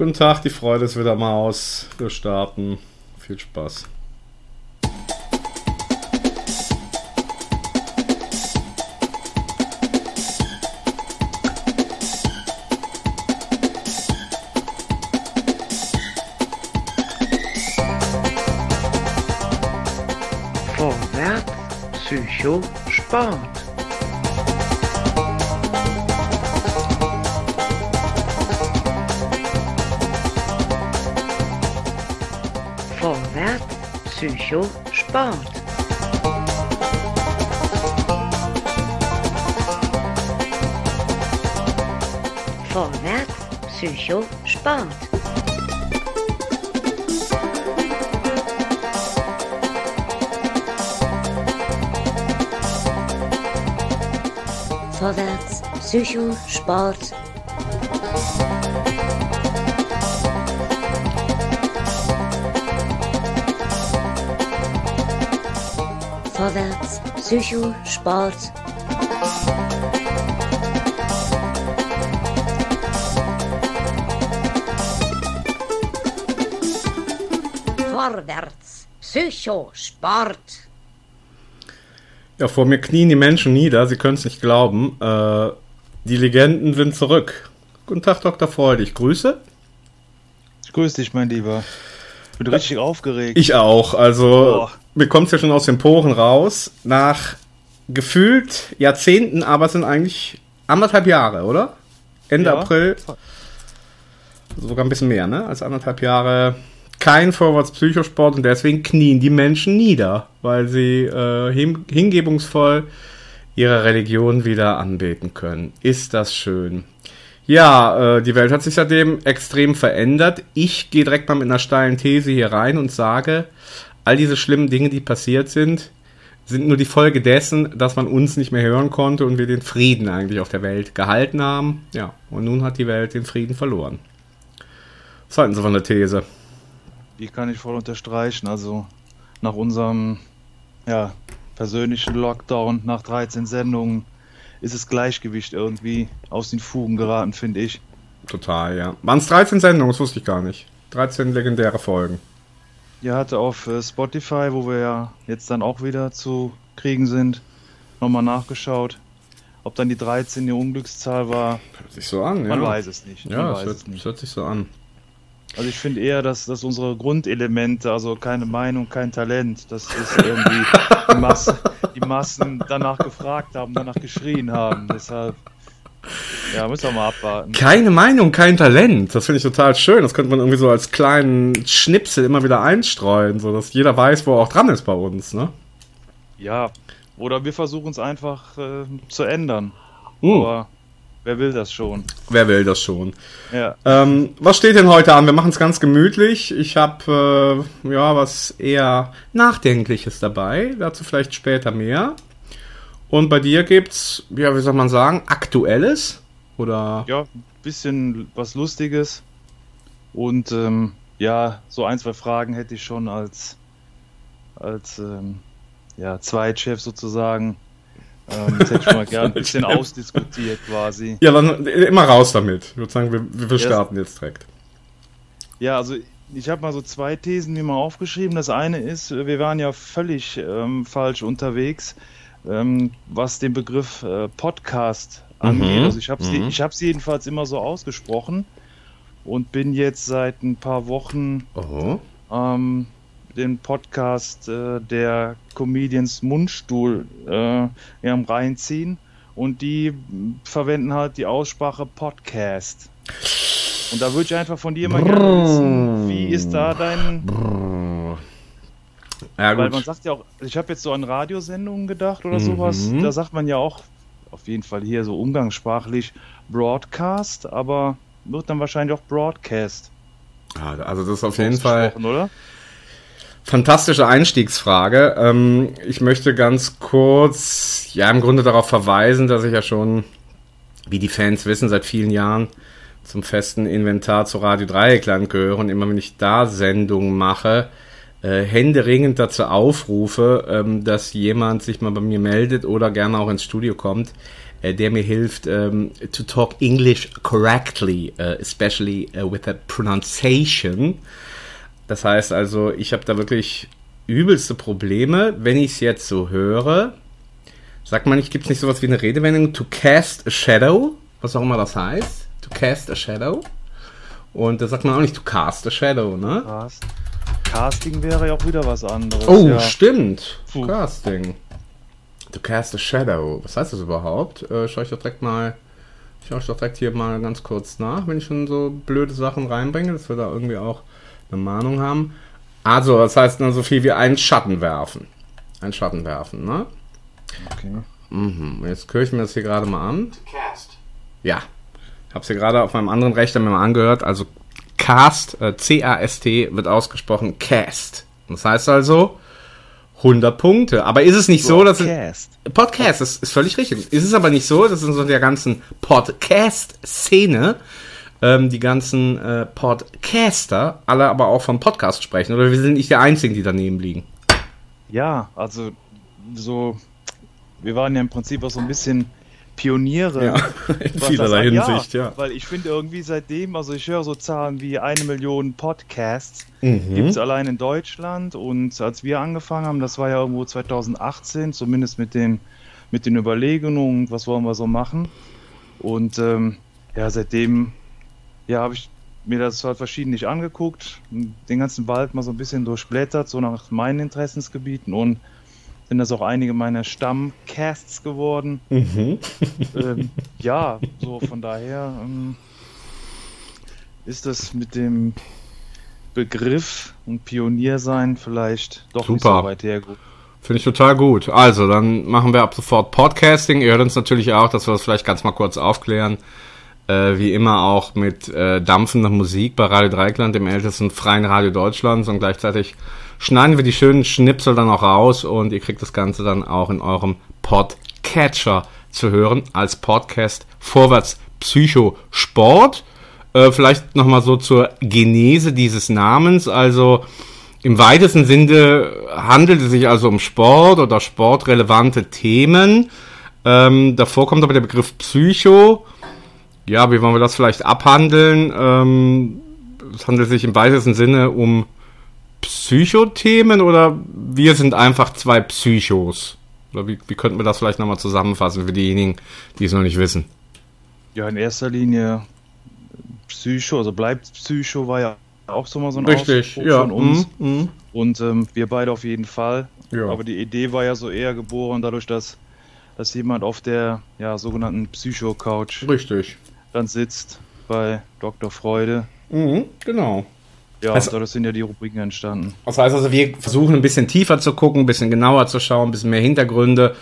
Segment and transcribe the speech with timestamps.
[0.00, 1.86] Guten Tag, die Freude ist wieder mal aus.
[1.98, 2.78] Wir starten.
[3.18, 3.84] Viel Spaß.
[20.78, 21.52] Vorwärts,
[22.06, 23.69] Psycho, Sport.
[34.20, 34.60] Psycho,
[34.92, 35.48] Sport.
[42.70, 43.32] Vorwärts,
[43.78, 44.88] Psycho, Sport.
[55.00, 57.29] Vorwärts, Psycho, Sport.
[66.40, 68.34] Vorwärts, Psycho, Sport.
[77.76, 80.38] Vorwärts, Psycho, Sport.
[82.38, 84.96] Ja, vor mir knien die Menschen nieder, sie können es nicht glauben.
[84.98, 85.50] Äh,
[86.04, 87.50] die Legenden sind zurück.
[87.84, 88.48] Guten Tag, Dr.
[88.48, 89.38] Freud, ich grüße.
[90.64, 91.64] Ich grüße dich, mein Lieber.
[92.38, 93.36] Bin richtig aufgeregt.
[93.36, 94.70] Ich auch, also.
[94.94, 96.72] Mir kommt es ja schon aus den Poren raus.
[96.84, 97.36] Nach
[97.88, 101.74] gefühlt Jahrzehnten, aber es sind eigentlich anderthalb Jahre, oder?
[102.28, 102.58] Ende Ja.
[102.58, 102.96] April.
[104.56, 105.46] Sogar ein bisschen mehr, ne?
[105.46, 106.56] Als anderthalb Jahre.
[106.98, 112.88] Kein Vorwärts-Psychosport und deswegen knien die Menschen nieder, weil sie äh, hin hingebungsvoll
[113.56, 115.72] ihre Religion wieder anbeten können.
[115.80, 116.84] Ist das schön.
[117.46, 120.44] Ja, äh, die Welt hat sich seitdem extrem verändert.
[120.54, 123.46] Ich gehe direkt mal mit einer steilen These hier rein und sage,
[124.10, 125.92] all diese schlimmen Dinge, die passiert sind,
[126.44, 129.62] sind nur die Folge dessen, dass man uns nicht mehr hören konnte und wir den
[129.62, 131.86] Frieden eigentlich auf der Welt gehalten haben.
[131.92, 134.00] Ja, und nun hat die Welt den Frieden verloren.
[135.28, 136.24] Was halten Sie von der These?
[137.20, 138.48] Die kann ich voll unterstreichen.
[138.48, 138.84] Also
[139.42, 140.18] nach unserem
[140.88, 141.12] ja,
[141.54, 144.04] persönlichen Lockdown, nach 13 Sendungen,
[144.60, 147.80] ist das Gleichgewicht irgendwie aus den Fugen geraten, finde ich.
[148.26, 148.96] Total, ja.
[149.02, 149.92] Waren es 13 Sendungen?
[149.92, 150.66] Das wusste ich gar nicht.
[150.90, 152.18] 13 legendäre Folgen.
[153.02, 157.40] Ihr hatte auf äh, Spotify, wo wir ja jetzt dann auch wieder zu kriegen sind,
[158.00, 158.98] nochmal nachgeschaut.
[159.62, 162.48] Ob dann die 13 die Unglückszahl war, Hört sich so an, ja.
[162.48, 163.26] man weiß es nicht.
[163.26, 164.04] Ja, es hört, es nicht.
[164.04, 164.68] hört sich so an.
[165.56, 170.16] Also ich finde eher, dass, dass unsere Grundelemente, also keine Meinung, kein Talent, das ist
[170.22, 170.64] irgendwie
[171.10, 171.58] die, Masse,
[171.94, 174.86] die Massen danach gefragt haben, danach geschrien haben.
[174.88, 175.34] Deshalb,
[176.56, 177.52] ja, müssen wir mal abwarten.
[177.52, 179.14] Keine Meinung, kein Talent.
[179.14, 180.02] Das finde ich total schön.
[180.02, 184.26] Das könnte man irgendwie so als kleinen Schnipsel immer wieder einstreuen, so dass jeder weiß,
[184.26, 185.48] wo er auch dran ist bei uns, ne?
[186.38, 186.70] Ja,
[187.18, 189.72] oder wir versuchen es einfach äh, zu ändern.
[190.22, 190.68] Uh, Aber
[191.24, 192.04] wer will das schon?
[192.30, 193.12] wer will das schon?
[193.52, 195.26] Ja, Ähm, was steht denn heute an?
[195.26, 196.50] Wir machen es ganz gemütlich.
[196.56, 200.74] Ich habe äh, ja was eher Nachdenkliches dabei.
[200.78, 202.14] Dazu vielleicht später mehr.
[203.10, 206.22] Und bei dir gibt's, ja, wie soll man sagen, Aktuelles?
[206.56, 209.22] Oder ja, ein bisschen was Lustiges.
[210.12, 213.56] Und ähm, ja, so ein, zwei Fragen hätte ich schon als,
[214.56, 215.38] als ähm,
[215.96, 217.56] ja, Zweitchef sozusagen.
[218.30, 221.18] Ähm, das hätte ich mal gerne ein bisschen ausdiskutiert quasi.
[221.20, 222.64] ja, dann immer raus damit.
[222.66, 223.58] Ich würde sagen, wir, wir Ja.
[223.58, 224.46] starten jetzt direkt.
[225.58, 225.96] Ja, also
[226.32, 228.36] ich habe mal so zwei Thesen mir mal aufgeschrieben.
[228.36, 231.96] Das eine ist, wir waren ja völlig ähm, falsch unterwegs,
[232.48, 235.78] ähm, was den Begriff äh, Podcast angeht.
[235.78, 236.48] Mhm, Also ich habe sie, mhm.
[236.48, 238.44] ich habe sie jedenfalls immer so ausgesprochen
[239.24, 241.46] und bin jetzt seit ein paar Wochen
[242.30, 242.86] ähm,
[243.36, 247.70] den Podcast äh, der Comedians Mundstuhl äh, ja,
[248.04, 248.98] am reinziehen
[249.34, 249.94] und die
[250.44, 252.90] verwenden halt die Aussprache Podcast.
[253.92, 257.79] Und da würde ich einfach von dir mal gerne wissen, wie ist da dein, Brrr.
[259.40, 259.72] Ja, weil gut.
[259.72, 262.40] man sagt ja auch, ich habe jetzt so an Radiosendungen gedacht oder Mhm.
[262.40, 263.84] sowas, da sagt man ja auch
[264.30, 266.12] auf jeden Fall hier so umgangssprachlich
[266.48, 269.92] Broadcast, aber wird dann wahrscheinlich auch Broadcast
[270.56, 272.30] Ja, also das ist auf jeden Fall oder?
[273.42, 275.14] fantastische Einstiegsfrage.
[275.18, 280.04] Ähm, ich möchte ganz kurz, ja, im Grunde darauf verweisen, dass ich ja schon,
[280.88, 282.48] wie die Fans wissen, seit vielen Jahren
[283.04, 287.70] zum festen Inventar zu Radio Dreieckland gehöre und immer wenn ich da Sendungen mache,
[288.22, 293.30] äh, händeringend dazu aufrufe, ähm, dass jemand sich mal bei mir meldet oder gerne auch
[293.30, 294.12] ins Studio kommt,
[294.62, 300.98] äh, der mir hilft, ähm, to talk English correctly, äh, especially äh, with the pronunciation.
[301.88, 303.68] Das heißt also, ich habe da wirklich
[304.06, 306.94] übelste Probleme, wenn ich es jetzt so höre.
[307.84, 311.34] Sagt man nicht, gibt es nicht sowas wie eine Redewendung, to cast a shadow, was
[311.34, 313.40] auch immer das heißt, to cast a shadow.
[314.32, 316.42] Und da sagt man auch nicht to cast a shadow, ne?
[316.44, 316.84] Cast.
[317.44, 319.26] Casting wäre ja auch wieder was anderes.
[319.26, 319.60] Oh, ja.
[319.60, 320.40] stimmt.
[320.52, 320.66] Puh.
[320.66, 321.34] Casting.
[322.32, 323.40] To cast a shadow.
[323.42, 324.48] Was heißt das überhaupt?
[324.50, 325.56] Äh, schau ich doch direkt mal.
[326.22, 329.92] Ich doch direkt hier mal ganz kurz nach, wenn ich schon so blöde Sachen reinbringe,
[329.92, 330.82] dass wir da irgendwie auch
[331.30, 332.14] eine Mahnung haben.
[332.62, 335.08] Also, das heißt nur so viel wie einen Schatten werfen.
[335.60, 336.66] Ein Schatten werfen, ne?
[337.52, 337.72] Okay.
[338.10, 338.64] Mhm.
[338.66, 340.12] Jetzt höre ich mir das hier gerade mal an.
[341.22, 341.42] Ja.
[342.14, 344.02] Hab's hier gerade auf meinem anderen Rechner mir mal angehört.
[344.02, 344.26] Also
[344.90, 348.06] Cast, äh, C-A-S-T wird ausgesprochen Cast.
[348.28, 349.20] Das heißt also
[349.98, 350.84] 100 Punkte.
[350.84, 352.30] Aber ist es nicht so, dass es, Cast.
[352.52, 353.92] Podcast, das ist völlig richtig.
[353.92, 357.54] Ist es aber nicht so, dass in so der ganzen Podcast-Szene
[358.20, 362.32] ähm, die ganzen äh, Podcaster alle aber auch vom Podcast sprechen?
[362.32, 364.02] Oder wir sind nicht die Einzigen, die daneben liegen?
[364.88, 365.70] Ja, also
[366.34, 366.76] so,
[367.62, 369.06] wir waren ja im Prinzip auch so ein bisschen
[369.60, 370.24] Pioniere.
[370.24, 370.36] Ja,
[370.80, 372.12] in vielerlei Hinsicht, ja.
[372.16, 376.94] Weil ich finde irgendwie seitdem, also ich höre so Zahlen wie eine Million Podcasts Mhm.
[376.94, 381.54] gibt es allein in Deutschland und als wir angefangen haben, das war ja irgendwo 2018,
[381.54, 382.38] zumindest mit den,
[382.90, 385.08] mit den Überlegungen, was wollen wir so machen.
[385.78, 386.56] Und ähm,
[386.94, 387.72] ja, seitdem
[388.46, 388.90] ja, habe ich
[389.24, 393.70] mir das halt verschiedentlich angeguckt, den ganzen Wald mal so ein bisschen durchblättert, so nach
[393.70, 395.18] meinen Interessensgebieten und
[395.90, 398.60] sind das auch einige meiner Stammcasts geworden.
[398.70, 399.18] Mhm.
[399.74, 402.36] ähm, ja, so von daher ähm,
[404.06, 405.14] ist das mit dem
[406.14, 409.38] Begriff und Pionier sein vielleicht doch nicht Super.
[409.38, 409.98] so weit hergeholt.
[410.40, 411.28] Finde ich total gut.
[411.28, 413.60] Also, dann machen wir ab sofort Podcasting.
[413.60, 416.18] Ihr hört uns natürlich auch, dass wir das vielleicht ganz mal kurz aufklären.
[416.86, 421.50] Äh, wie immer auch mit äh, dampfender Musik bei Radio Dreikland, dem ältesten freien Radio
[421.50, 422.08] Deutschlands.
[422.08, 422.76] Und gleichzeitig
[423.20, 426.70] schneiden wir die schönen Schnipsel dann auch raus und ihr kriegt das Ganze dann auch
[426.70, 432.82] in eurem Podcatcher zu hören als Podcast Vorwärts Psycho Sport.
[433.34, 436.48] Äh, vielleicht nochmal so zur Genese dieses Namens.
[436.48, 437.04] Also
[437.62, 442.90] im weitesten Sinne handelt es sich also um Sport oder sportrelevante Themen.
[443.44, 445.84] Ähm, davor kommt aber der Begriff Psycho.
[446.66, 448.50] Ja, wie wollen wir das vielleicht abhandeln?
[448.58, 449.40] Ähm,
[449.94, 451.66] es handelt sich im weitesten Sinne um
[452.40, 456.36] Psychothemen oder wir sind einfach zwei Psychos?
[456.72, 459.16] Oder wie, wie könnten wir das vielleicht nochmal zusammenfassen für diejenigen,
[459.58, 460.24] die es noch nicht wissen?
[461.14, 462.22] Ja, in erster Linie
[463.28, 465.16] Psycho, also bleibt Psycho, war ja
[465.46, 466.80] auch so mal so ein Richtig, Ausspruch ja.
[466.80, 467.26] von uns.
[467.38, 467.68] mm, mm.
[467.92, 469.68] Und ähm, wir beide auf jeden Fall.
[469.90, 470.08] Ja.
[470.08, 472.36] Aber die Idee war ja so eher geboren dadurch, dass,
[472.96, 476.36] dass jemand auf der ja, sogenannten Psycho-Couch Richtig.
[476.72, 478.50] dann sitzt bei Dr.
[478.50, 479.06] Freude.
[479.30, 480.24] Mhm, genau.
[480.82, 482.54] Ja, Also- dadurch sind ja die Rubriken entstanden.
[482.64, 485.88] Das heißt also, wir versuchen ein bisschen tiefer zu gucken, ein bisschen genauer zu schauen,
[485.88, 486.96] ein bisschen mehr Hintergründe.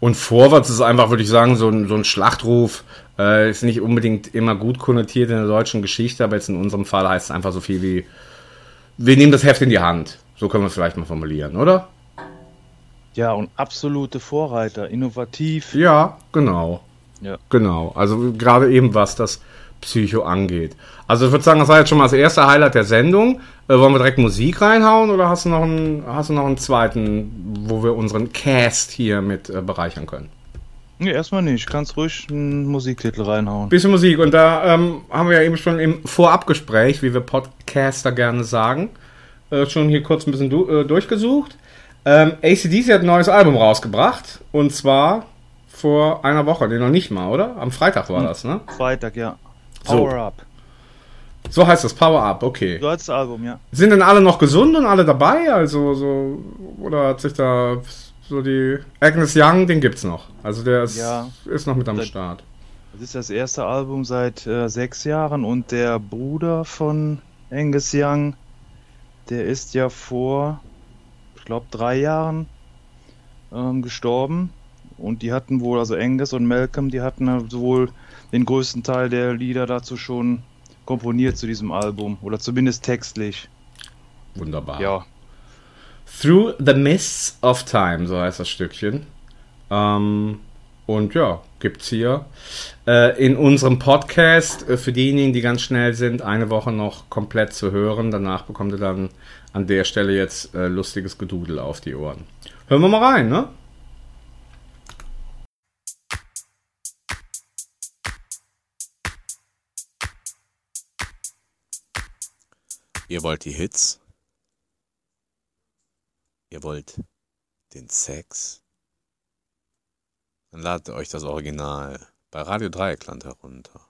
[0.00, 2.84] Und vorwärts ist einfach, würde ich sagen, so ein, so ein Schlachtruf.
[3.18, 6.86] Äh, ist nicht unbedingt immer gut konnotiert in der deutschen Geschichte, aber jetzt in unserem
[6.86, 8.06] Fall heißt es einfach so viel wie,
[8.96, 10.16] wir nehmen das Heft in die Hand.
[10.38, 11.88] So können wir es vielleicht mal formulieren, oder?
[13.14, 15.74] Ja, und absolute Vorreiter, innovativ.
[15.74, 16.80] Ja, genau.
[17.20, 17.36] Ja.
[17.50, 17.92] Genau.
[17.94, 19.42] Also gerade eben, was das
[19.80, 20.76] Psycho angeht.
[21.06, 23.40] Also ich würde sagen, das war jetzt schon mal das erste Highlight der Sendung.
[23.68, 26.58] Äh, wollen wir direkt Musik reinhauen oder hast du noch einen, hast du noch einen
[26.58, 27.30] zweiten,
[27.66, 30.28] wo wir unseren Cast hier mit äh, bereichern können?
[30.98, 31.66] Nee, erstmal nicht.
[31.66, 33.70] Kannst ruhig einen Musiktitel reinhauen.
[33.70, 38.12] Bisschen Musik und da ähm, haben wir ja eben schon im Vorabgespräch, wie wir Podcaster
[38.12, 38.90] gerne sagen,
[39.50, 41.56] äh, schon hier kurz ein bisschen du äh, durchgesucht.
[42.04, 45.26] Ähm, ACDC hat ein neues Album rausgebracht und zwar
[45.68, 47.56] vor einer Woche, nee, noch nicht mal, oder?
[47.58, 48.60] Am Freitag war das, ne?
[48.76, 49.38] Freitag, ja.
[49.84, 49.96] So.
[49.96, 50.34] Power Up.
[51.48, 52.78] So heißt das, Power Up, okay.
[52.80, 53.58] So heißt das Album, ja.
[53.72, 55.52] Sind denn alle noch gesund und alle dabei?
[55.52, 56.38] Also so
[56.80, 57.78] oder hat sich da
[58.28, 60.26] so die Agnes Young, den gibt's noch.
[60.42, 61.28] Also der ist, Ja.
[61.46, 62.44] ist noch mit am Start.
[62.92, 67.18] Das ist das erste Album seit äh, sechs Jahren und der Bruder von
[67.50, 68.34] Angus Young,
[69.28, 70.60] der ist ja vor,
[71.36, 72.46] ich glaube, drei Jahren
[73.52, 74.50] ähm, gestorben.
[75.00, 77.90] Und die hatten wohl, also Angus und Malcolm, die hatten ja wohl
[78.32, 80.42] den größten Teil der Lieder dazu schon
[80.84, 82.18] komponiert zu diesem Album.
[82.22, 83.48] Oder zumindest textlich.
[84.34, 84.80] Wunderbar.
[84.80, 85.04] Ja.
[86.20, 89.06] Through the Mists of Time, so heißt das Stückchen.
[89.70, 90.40] Ähm,
[90.86, 92.24] und ja, gibt's hier
[92.86, 97.52] äh, in unserem Podcast äh, für diejenigen, die ganz schnell sind, eine Woche noch komplett
[97.52, 98.10] zu hören.
[98.10, 99.10] Danach bekommt ihr dann
[99.52, 102.24] an der Stelle jetzt äh, lustiges Gedudel auf die Ohren.
[102.66, 103.48] Hören wir mal rein, ne?
[113.10, 113.98] Ihr wollt die Hits?
[116.48, 117.00] Ihr wollt
[117.74, 118.62] den Sex?
[120.52, 123.80] Dann ladet euch das Original bei Radio Dreieckland herunter.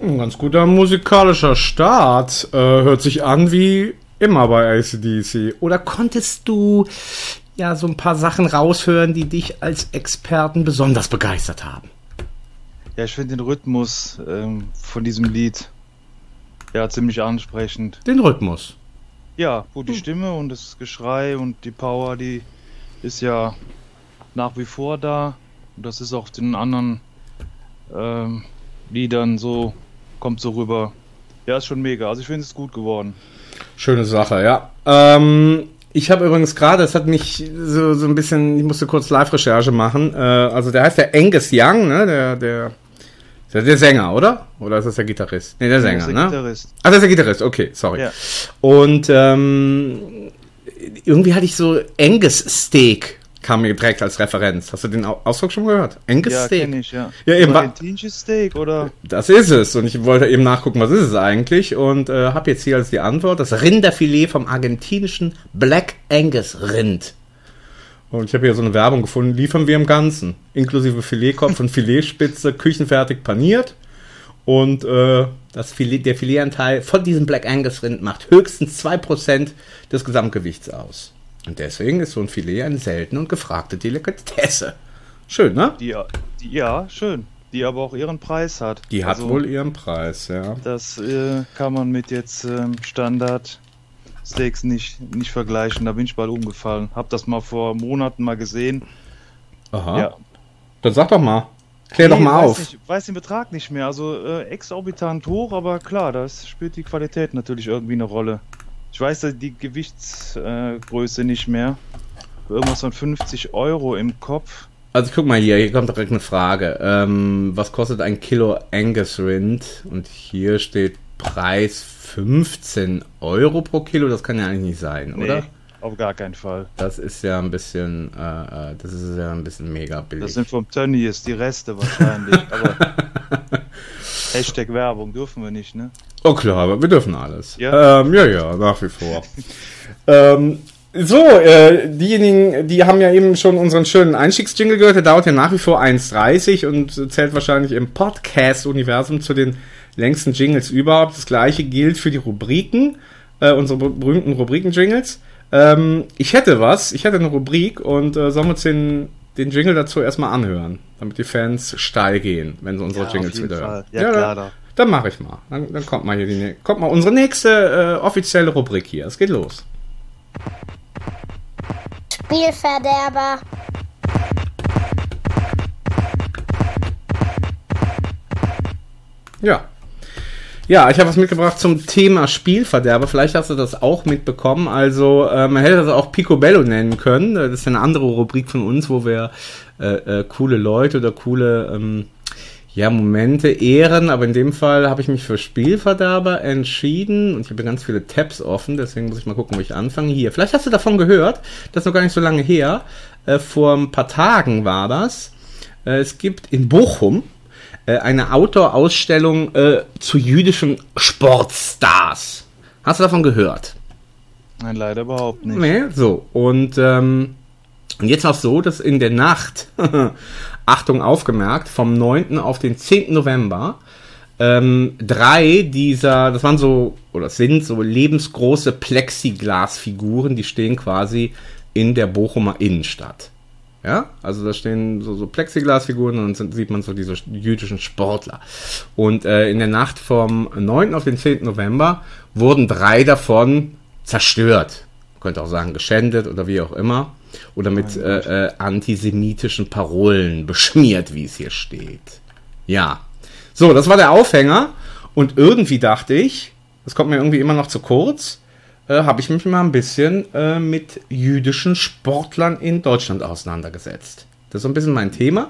[0.00, 2.50] Ein ganz guter musikalischer Start.
[2.52, 5.56] Äh, hört sich an wie immer bei ACDC.
[5.58, 6.86] Oder konntest du
[7.60, 11.88] ja so ein paar Sachen raushören, die dich als Experten besonders begeistert haben?
[12.96, 15.70] Ja, ich finde den Rhythmus ähm, von diesem Lied
[16.72, 18.00] ja ziemlich ansprechend.
[18.06, 18.76] Den Rhythmus.
[19.36, 22.42] Ja, wo die Stimme und das Geschrei und die Power, die
[23.02, 23.54] ist ja
[24.34, 25.36] nach wie vor da.
[25.76, 27.00] Und das ist auch den anderen
[27.94, 28.44] ähm,
[28.90, 29.72] Liedern so,
[30.18, 30.92] kommt so rüber.
[31.46, 32.08] Ja, ist schon mega.
[32.08, 33.14] Also ich finde es gut geworden.
[33.76, 34.70] Schöne Sache, ja.
[34.84, 39.10] Ähm, ich habe übrigens gerade, es hat mich so, so ein bisschen, ich musste kurz
[39.10, 40.14] Live-Recherche machen.
[40.14, 42.06] Äh, also der heißt der Angus Young, ne?
[42.06, 42.72] Der, der,
[43.52, 44.46] der, der Sänger, oder?
[44.60, 45.56] Oder ist das der Gitarrist?
[45.58, 46.20] Nee, der Sänger, Das ist ne?
[46.20, 46.68] der Gitarrist.
[46.82, 48.00] Ah, das ist der Gitarrist, okay, sorry.
[48.00, 48.12] Ja.
[48.60, 50.30] Und ähm,
[51.04, 54.72] irgendwie hatte ich so Angus Steak, kam mir direkt als Referenz.
[54.72, 55.98] Hast du den Au- Ausdruck schon gehört?
[56.06, 56.74] Angus Ja, Steak.
[56.74, 57.10] ich, ja.
[57.26, 58.90] Ja, eben, Argentinisches Steak oder?
[59.02, 59.74] Das ist es.
[59.76, 61.74] Und ich wollte eben nachgucken, was ist es eigentlich.
[61.76, 67.14] Und äh, habe jetzt hier als die Antwort das Rinderfilet vom argentinischen Black Angus Rind.
[68.10, 70.34] Und ich habe hier so eine Werbung gefunden, liefern wir im Ganzen.
[70.52, 73.74] Inklusive Filetkopf und Filetspitze, küchenfertig paniert.
[74.44, 79.50] Und äh, das Filet, der Filetanteil von diesem Black Angus Rind macht höchstens 2%
[79.92, 81.12] des Gesamtgewichts aus.
[81.46, 84.74] Und deswegen ist so ein Filet eine seltene und gefragte Delikatesse.
[85.26, 85.74] Schön, ne?
[85.80, 85.94] Die,
[86.40, 87.26] die, ja, schön.
[87.52, 88.82] Die aber auch ihren Preis hat.
[88.90, 90.54] Die hat Also, wohl ihren Preis, ja.
[90.62, 93.58] Das äh, kann man mit jetzt ähm, Standard
[94.24, 95.86] Steaks nicht, nicht vergleichen.
[95.86, 96.90] Da bin ich bald umgefallen.
[96.94, 98.82] Hab das mal vor Monaten mal gesehen.
[99.72, 99.98] Aha.
[99.98, 100.14] Ja.
[100.82, 101.48] Dann sag doch mal.
[101.90, 102.58] Klär doch Nee, mal weiß auf.
[102.58, 103.86] Nicht, weiß den Betrag nicht mehr.
[103.86, 108.40] Also äh, exorbitant hoch, aber klar, da spielt die Qualität natürlich irgendwie eine Rolle.
[108.92, 111.78] Ich weiß die Gewichtsgröße äh, Größe nicht mehr.
[112.48, 114.66] Irgendwas von 50 Euro im Kopf.
[114.92, 116.78] Also guck mal hier, hier kommt direkt eine Frage.
[116.82, 119.84] Ähm, was kostet ein Kilo Angus Rind?
[119.88, 124.08] Und hier steht Preis 15 Euro pro Kilo.
[124.08, 125.44] Das kann ja eigentlich nicht sein, oder?
[125.80, 126.66] Auf gar keinen Fall.
[126.76, 130.24] Das ist ja ein bisschen, äh, äh, das ist ja ein bisschen mega billig.
[130.24, 132.34] Das sind vom Tönnies die Reste wahrscheinlich.
[132.50, 132.76] aber
[134.32, 135.90] Hashtag Werbung dürfen wir nicht, ne?
[136.24, 137.56] Oh klar, aber wir dürfen alles.
[137.58, 138.00] Ja.
[138.00, 139.22] ähm, ja, ja nach wie vor.
[140.06, 140.58] ähm,
[140.92, 145.32] so, äh, diejenigen, die haben ja eben schon unseren schönen Einstiegsjingle gehört, der dauert ja
[145.32, 149.56] nach wie vor 1,30 und zählt wahrscheinlich im Podcast-Universum zu den
[149.96, 151.16] längsten Jingles überhaupt.
[151.16, 152.98] Das gleiche gilt für die Rubriken,
[153.40, 155.20] äh, unsere ber- berühmten Rubriken-Jingles.
[155.52, 159.50] Ähm, ich hätte was, ich hätte eine Rubrik und äh, sollen wir uns den, den
[159.50, 163.34] Jingle dazu erstmal anhören, damit die Fans steil gehen, wenn sie unsere Ja, auf Jingles
[163.36, 163.68] jeden wieder Fall.
[163.68, 163.84] hören.
[163.92, 165.38] Ja, klar, dann- dann mache ich mal.
[165.50, 169.06] Dann, dann kommt mal hier die, kommt mal unsere nächste äh, offizielle Rubrik hier.
[169.06, 169.64] Es geht los.
[172.14, 173.40] Spielverderber.
[179.42, 179.69] Ja.
[180.70, 183.08] Ja, ich habe was mitgebracht zum Thema Spielverderber.
[183.08, 184.68] Vielleicht hast du das auch mitbekommen.
[184.68, 187.34] Also, äh, man hätte das auch Picobello nennen können.
[187.34, 189.32] Das ist eine andere Rubrik von uns, wo wir
[189.80, 192.04] äh, äh, coole Leute oder coole ähm,
[192.72, 194.10] ja, Momente ehren.
[194.10, 197.34] Aber in dem Fall habe ich mich für Spielverderber entschieden.
[197.34, 198.76] Und ich habe ganz viele Tabs offen.
[198.76, 200.12] Deswegen muss ich mal gucken, wo ich anfange.
[200.12, 200.30] Hier.
[200.30, 201.40] Vielleicht hast du davon gehört.
[201.72, 202.82] Das ist noch gar nicht so lange her.
[203.26, 205.32] Äh, vor ein paar Tagen war das.
[205.84, 207.24] Äh, es gibt in Bochum
[207.86, 212.44] äh, eine Outdoor-Ausstellung äh, zu jüdischen Sportstars.
[212.82, 213.74] Hast du davon gehört?
[214.62, 215.58] Nein, leider überhaupt nicht.
[215.58, 216.26] Nee, so.
[216.32, 217.34] Und, ähm,
[218.00, 219.68] jetzt es so, dass in der Nacht,
[220.66, 222.38] Achtung aufgemerkt, vom 9.
[222.38, 223.12] auf den 10.
[223.12, 223.78] November,
[224.38, 231.32] ähm, drei dieser, das waren so, oder sind so lebensgroße Plexiglasfiguren, die stehen quasi
[231.74, 233.30] in der Bochumer Innenstadt.
[233.82, 238.40] Ja, also da stehen so, so Plexiglasfiguren und dann sieht man so diese jüdischen Sportler.
[238.94, 240.94] Und äh, in der Nacht vom 9.
[240.94, 241.44] auf den 10.
[241.44, 244.84] November wurden drei davon zerstört.
[245.14, 247.14] Man könnte auch sagen geschändet oder wie auch immer.
[247.54, 252.20] Oder mit äh, äh, antisemitischen Parolen beschmiert, wie es hier steht.
[252.66, 253.00] Ja.
[253.54, 254.74] So, das war der Aufhänger.
[255.14, 256.52] Und irgendwie dachte ich,
[256.84, 258.39] das kommt mir irgendwie immer noch zu kurz,
[258.90, 264.26] äh, habe ich mich mal ein bisschen äh, mit jüdischen Sportlern in Deutschland auseinandergesetzt.
[264.50, 265.48] Das ist so ein bisschen mein Thema.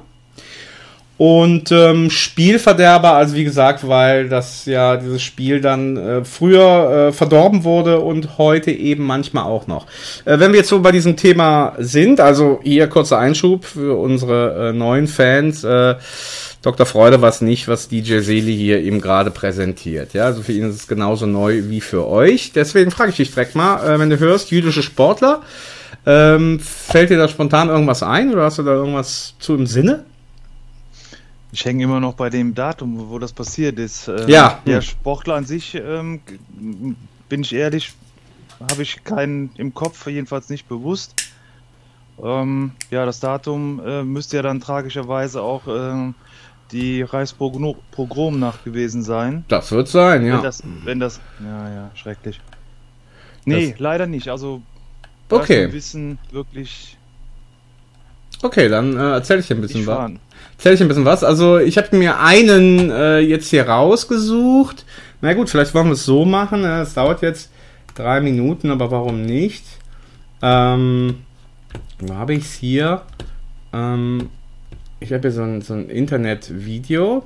[1.16, 7.12] Und ähm, Spielverderber, also wie gesagt, weil das ja dieses Spiel dann äh, früher äh,
[7.12, 9.86] verdorben wurde und heute eben manchmal auch noch.
[10.24, 14.70] Äh, wenn wir jetzt so bei diesem Thema sind, also hier kurzer Einschub für unsere
[14.70, 15.66] äh, neuen Fans.
[16.62, 16.84] Dr.
[16.84, 20.12] Freude was nicht, was DJ Seli hier eben gerade präsentiert.
[20.12, 22.52] Ja, also für ihn ist es genauso neu wie für euch.
[22.52, 25.42] Deswegen frage ich dich direkt mal, äh, wenn du hörst, jüdische Sportler,
[26.04, 30.04] ähm, fällt dir da spontan irgendwas ein oder hast du da irgendwas zu im Sinne?
[31.52, 34.08] Ich hänge immer noch bei dem Datum, wo das passiert ist.
[34.08, 34.60] Ähm, Ja.
[34.66, 36.20] Der Sportler an sich, ähm,
[37.28, 37.92] bin ich ehrlich,
[38.70, 41.14] habe ich keinen im Kopf, jedenfalls nicht bewusst.
[42.22, 46.14] Ähm, ja, das Datum äh, müsste ja dann tragischerweise auch ähm,
[46.72, 49.44] die Reichspogromnacht gewesen sein.
[49.48, 50.36] Das wird sein, ja.
[50.36, 52.40] Wenn das, wenn das, ja, ja, schrecklich.
[53.44, 54.28] Nee, leider nicht.
[54.28, 54.62] Also,
[55.30, 55.64] Okay.
[55.66, 56.96] mein Wissen wirklich
[58.42, 59.94] Okay, dann äh, erzähl ich dir ein bisschen was.
[59.94, 60.20] vorhanden.
[60.56, 61.22] Erzähl ich ein bisschen was.
[61.22, 64.84] Also ich habe mir einen äh, jetzt hier rausgesucht.
[65.20, 66.64] Na gut, vielleicht wollen wir es so machen.
[66.64, 67.50] äh, Es dauert jetzt
[67.94, 69.64] drei Minuten, aber warum nicht?
[70.42, 71.16] Ähm,
[71.98, 73.02] wo habe ich es hier?
[73.74, 74.30] Ähm,
[75.00, 77.24] ich habe hier so ein, so ein Internet-Video.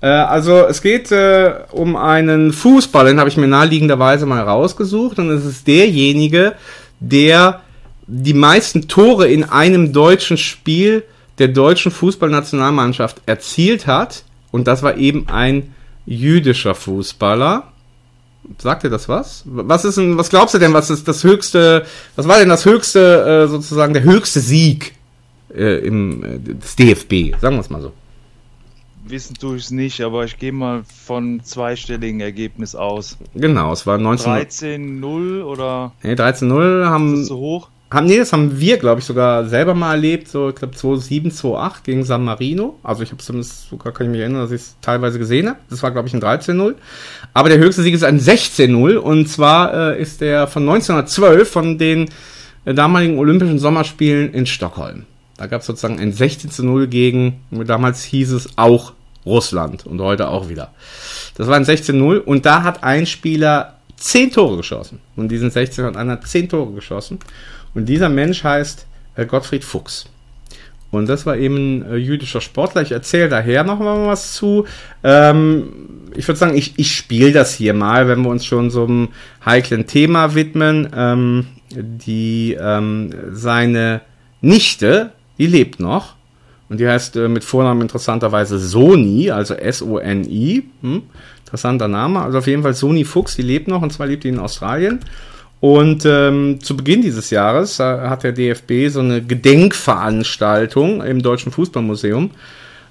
[0.00, 5.18] Äh, also es geht äh, um einen Fußballer, den habe ich mir naheliegenderweise mal rausgesucht.
[5.18, 6.54] Und es ist derjenige,
[7.00, 7.62] der
[8.06, 11.02] die meisten Tore in einem deutschen Spiel
[11.38, 14.24] der deutschen Fußballnationalmannschaft erzielt hat.
[14.50, 15.74] Und das war eben ein
[16.04, 17.72] jüdischer Fußballer.
[18.58, 19.42] Sagt dir das was?
[19.46, 21.84] Was ist denn, was glaubst du denn, was ist das höchste,
[22.16, 24.94] was war denn das höchste, äh, sozusagen der höchste Sieg
[25.54, 27.38] äh, im äh, des DFB?
[27.40, 27.92] Sagen wir es mal so.
[29.06, 33.16] Wissen tue ich es nicht, aber ich gehe mal von zweistelligen Ergebnis aus.
[33.34, 37.68] Genau, es war 19, 13-0 oder nee, 13-0 ist haben, das zu hoch?
[37.90, 41.30] haben, nee, das haben wir, glaube ich, sogar selber mal erlebt, so, ich glaube, 2007,
[41.30, 42.78] 2008 gegen San Marino.
[42.82, 45.58] Also ich habe zumindest, sogar kann ich mich erinnern, dass ich es teilweise gesehen habe.
[45.70, 46.74] Das war, glaube ich, ein 13-0.
[47.32, 51.78] Aber der höchste Sieg ist ein 16-0 und zwar äh, ist der von 1912 von
[51.78, 52.10] den
[52.66, 55.06] äh, damaligen Olympischen Sommerspielen in Stockholm.
[55.38, 58.92] Da gab es sozusagen ein 16-0 gegen, damals hieß es auch
[59.24, 60.72] Russland und heute auch wieder.
[61.36, 65.00] Das war ein 16-0 und da hat ein Spieler 10 Tore geschossen.
[65.16, 67.18] Und diesen 16 hat einer 10 Tore geschossen.
[67.74, 68.86] Und dieser Mensch heißt
[69.16, 70.06] äh, Gottfried Fuchs.
[70.90, 72.82] Und das war eben ein äh, jüdischer Sportler.
[72.82, 74.66] Ich erzähle daher noch mal was zu.
[75.04, 78.84] Ähm, ich würde sagen, ich, ich spiele das hier mal, wenn wir uns schon so
[78.84, 79.08] einem
[79.44, 80.88] heiklen Thema widmen.
[80.94, 84.00] Ähm, die ähm, seine
[84.40, 86.14] Nichte, die lebt noch.
[86.68, 90.64] Und die heißt äh, mit Vornamen interessanterweise Soni, also S-O-N-I.
[90.82, 91.02] Hm?
[91.44, 92.20] Interessanter Name.
[92.20, 95.00] Also auf jeden Fall Soni Fuchs, die lebt noch und zwar lebt die in Australien.
[95.60, 101.50] Und ähm, zu Beginn dieses Jahres äh, hat der DFB so eine Gedenkveranstaltung im Deutschen
[101.50, 102.30] Fußballmuseum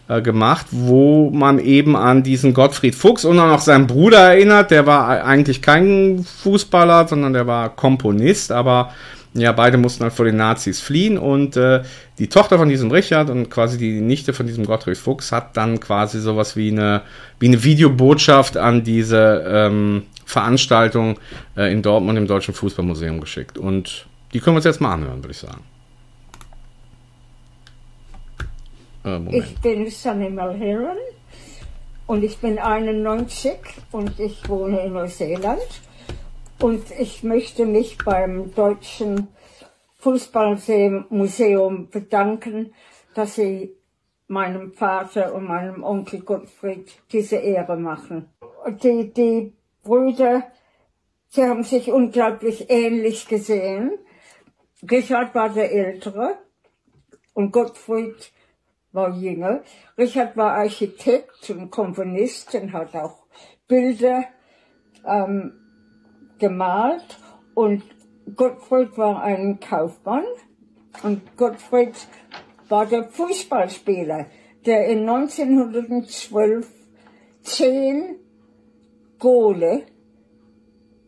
[0.09, 4.71] äh, gemacht, wo man eben an diesen Gottfried Fuchs und auch noch seinen Bruder erinnert.
[4.71, 8.91] Der war eigentlich kein Fußballer, sondern der war Komponist, aber
[9.37, 11.83] ja, beide mussten halt vor den Nazis fliehen und äh,
[12.17, 15.79] die Tochter von diesem Richard und quasi die Nichte von diesem Gottfried Fuchs hat dann
[15.79, 17.03] quasi sowas wie eine,
[17.39, 21.19] wie eine Videobotschaft an diese ähm, Veranstaltung
[21.55, 23.57] äh, in Dortmund im Deutschen Fußballmuseum geschickt.
[23.57, 25.63] Und die können wir uns jetzt mal anhören, würde ich sagen.
[29.05, 29.37] Äh.
[29.37, 30.97] Ich bin Sunny Mulheron
[32.07, 33.53] und ich bin 91
[33.91, 35.86] und ich wohne in Neuseeland.
[36.59, 39.27] Und ich möchte mich beim Deutschen
[39.99, 42.73] Fußballmuseum bedanken,
[43.13, 43.75] dass sie
[44.27, 48.29] meinem Vater und meinem Onkel Gottfried diese Ehre machen.
[48.83, 50.51] Die, die Brüder,
[51.29, 53.91] sie haben sich unglaublich ähnlich gesehen.
[54.89, 56.39] Richard war der Ältere
[57.35, 58.31] und Gottfried
[58.91, 59.61] war jünger.
[59.95, 63.25] Richard war Architekt und Komponist und hat auch
[63.67, 64.25] Bilder
[65.05, 65.66] ähm,
[66.39, 67.19] gemalt
[67.53, 67.83] und
[68.35, 70.25] Gottfried war ein Kaufmann
[71.03, 71.93] und Gottfried
[72.69, 74.25] war der Fußballspieler,
[74.65, 76.67] der in 1912
[77.41, 78.17] zehn
[79.19, 79.83] Gole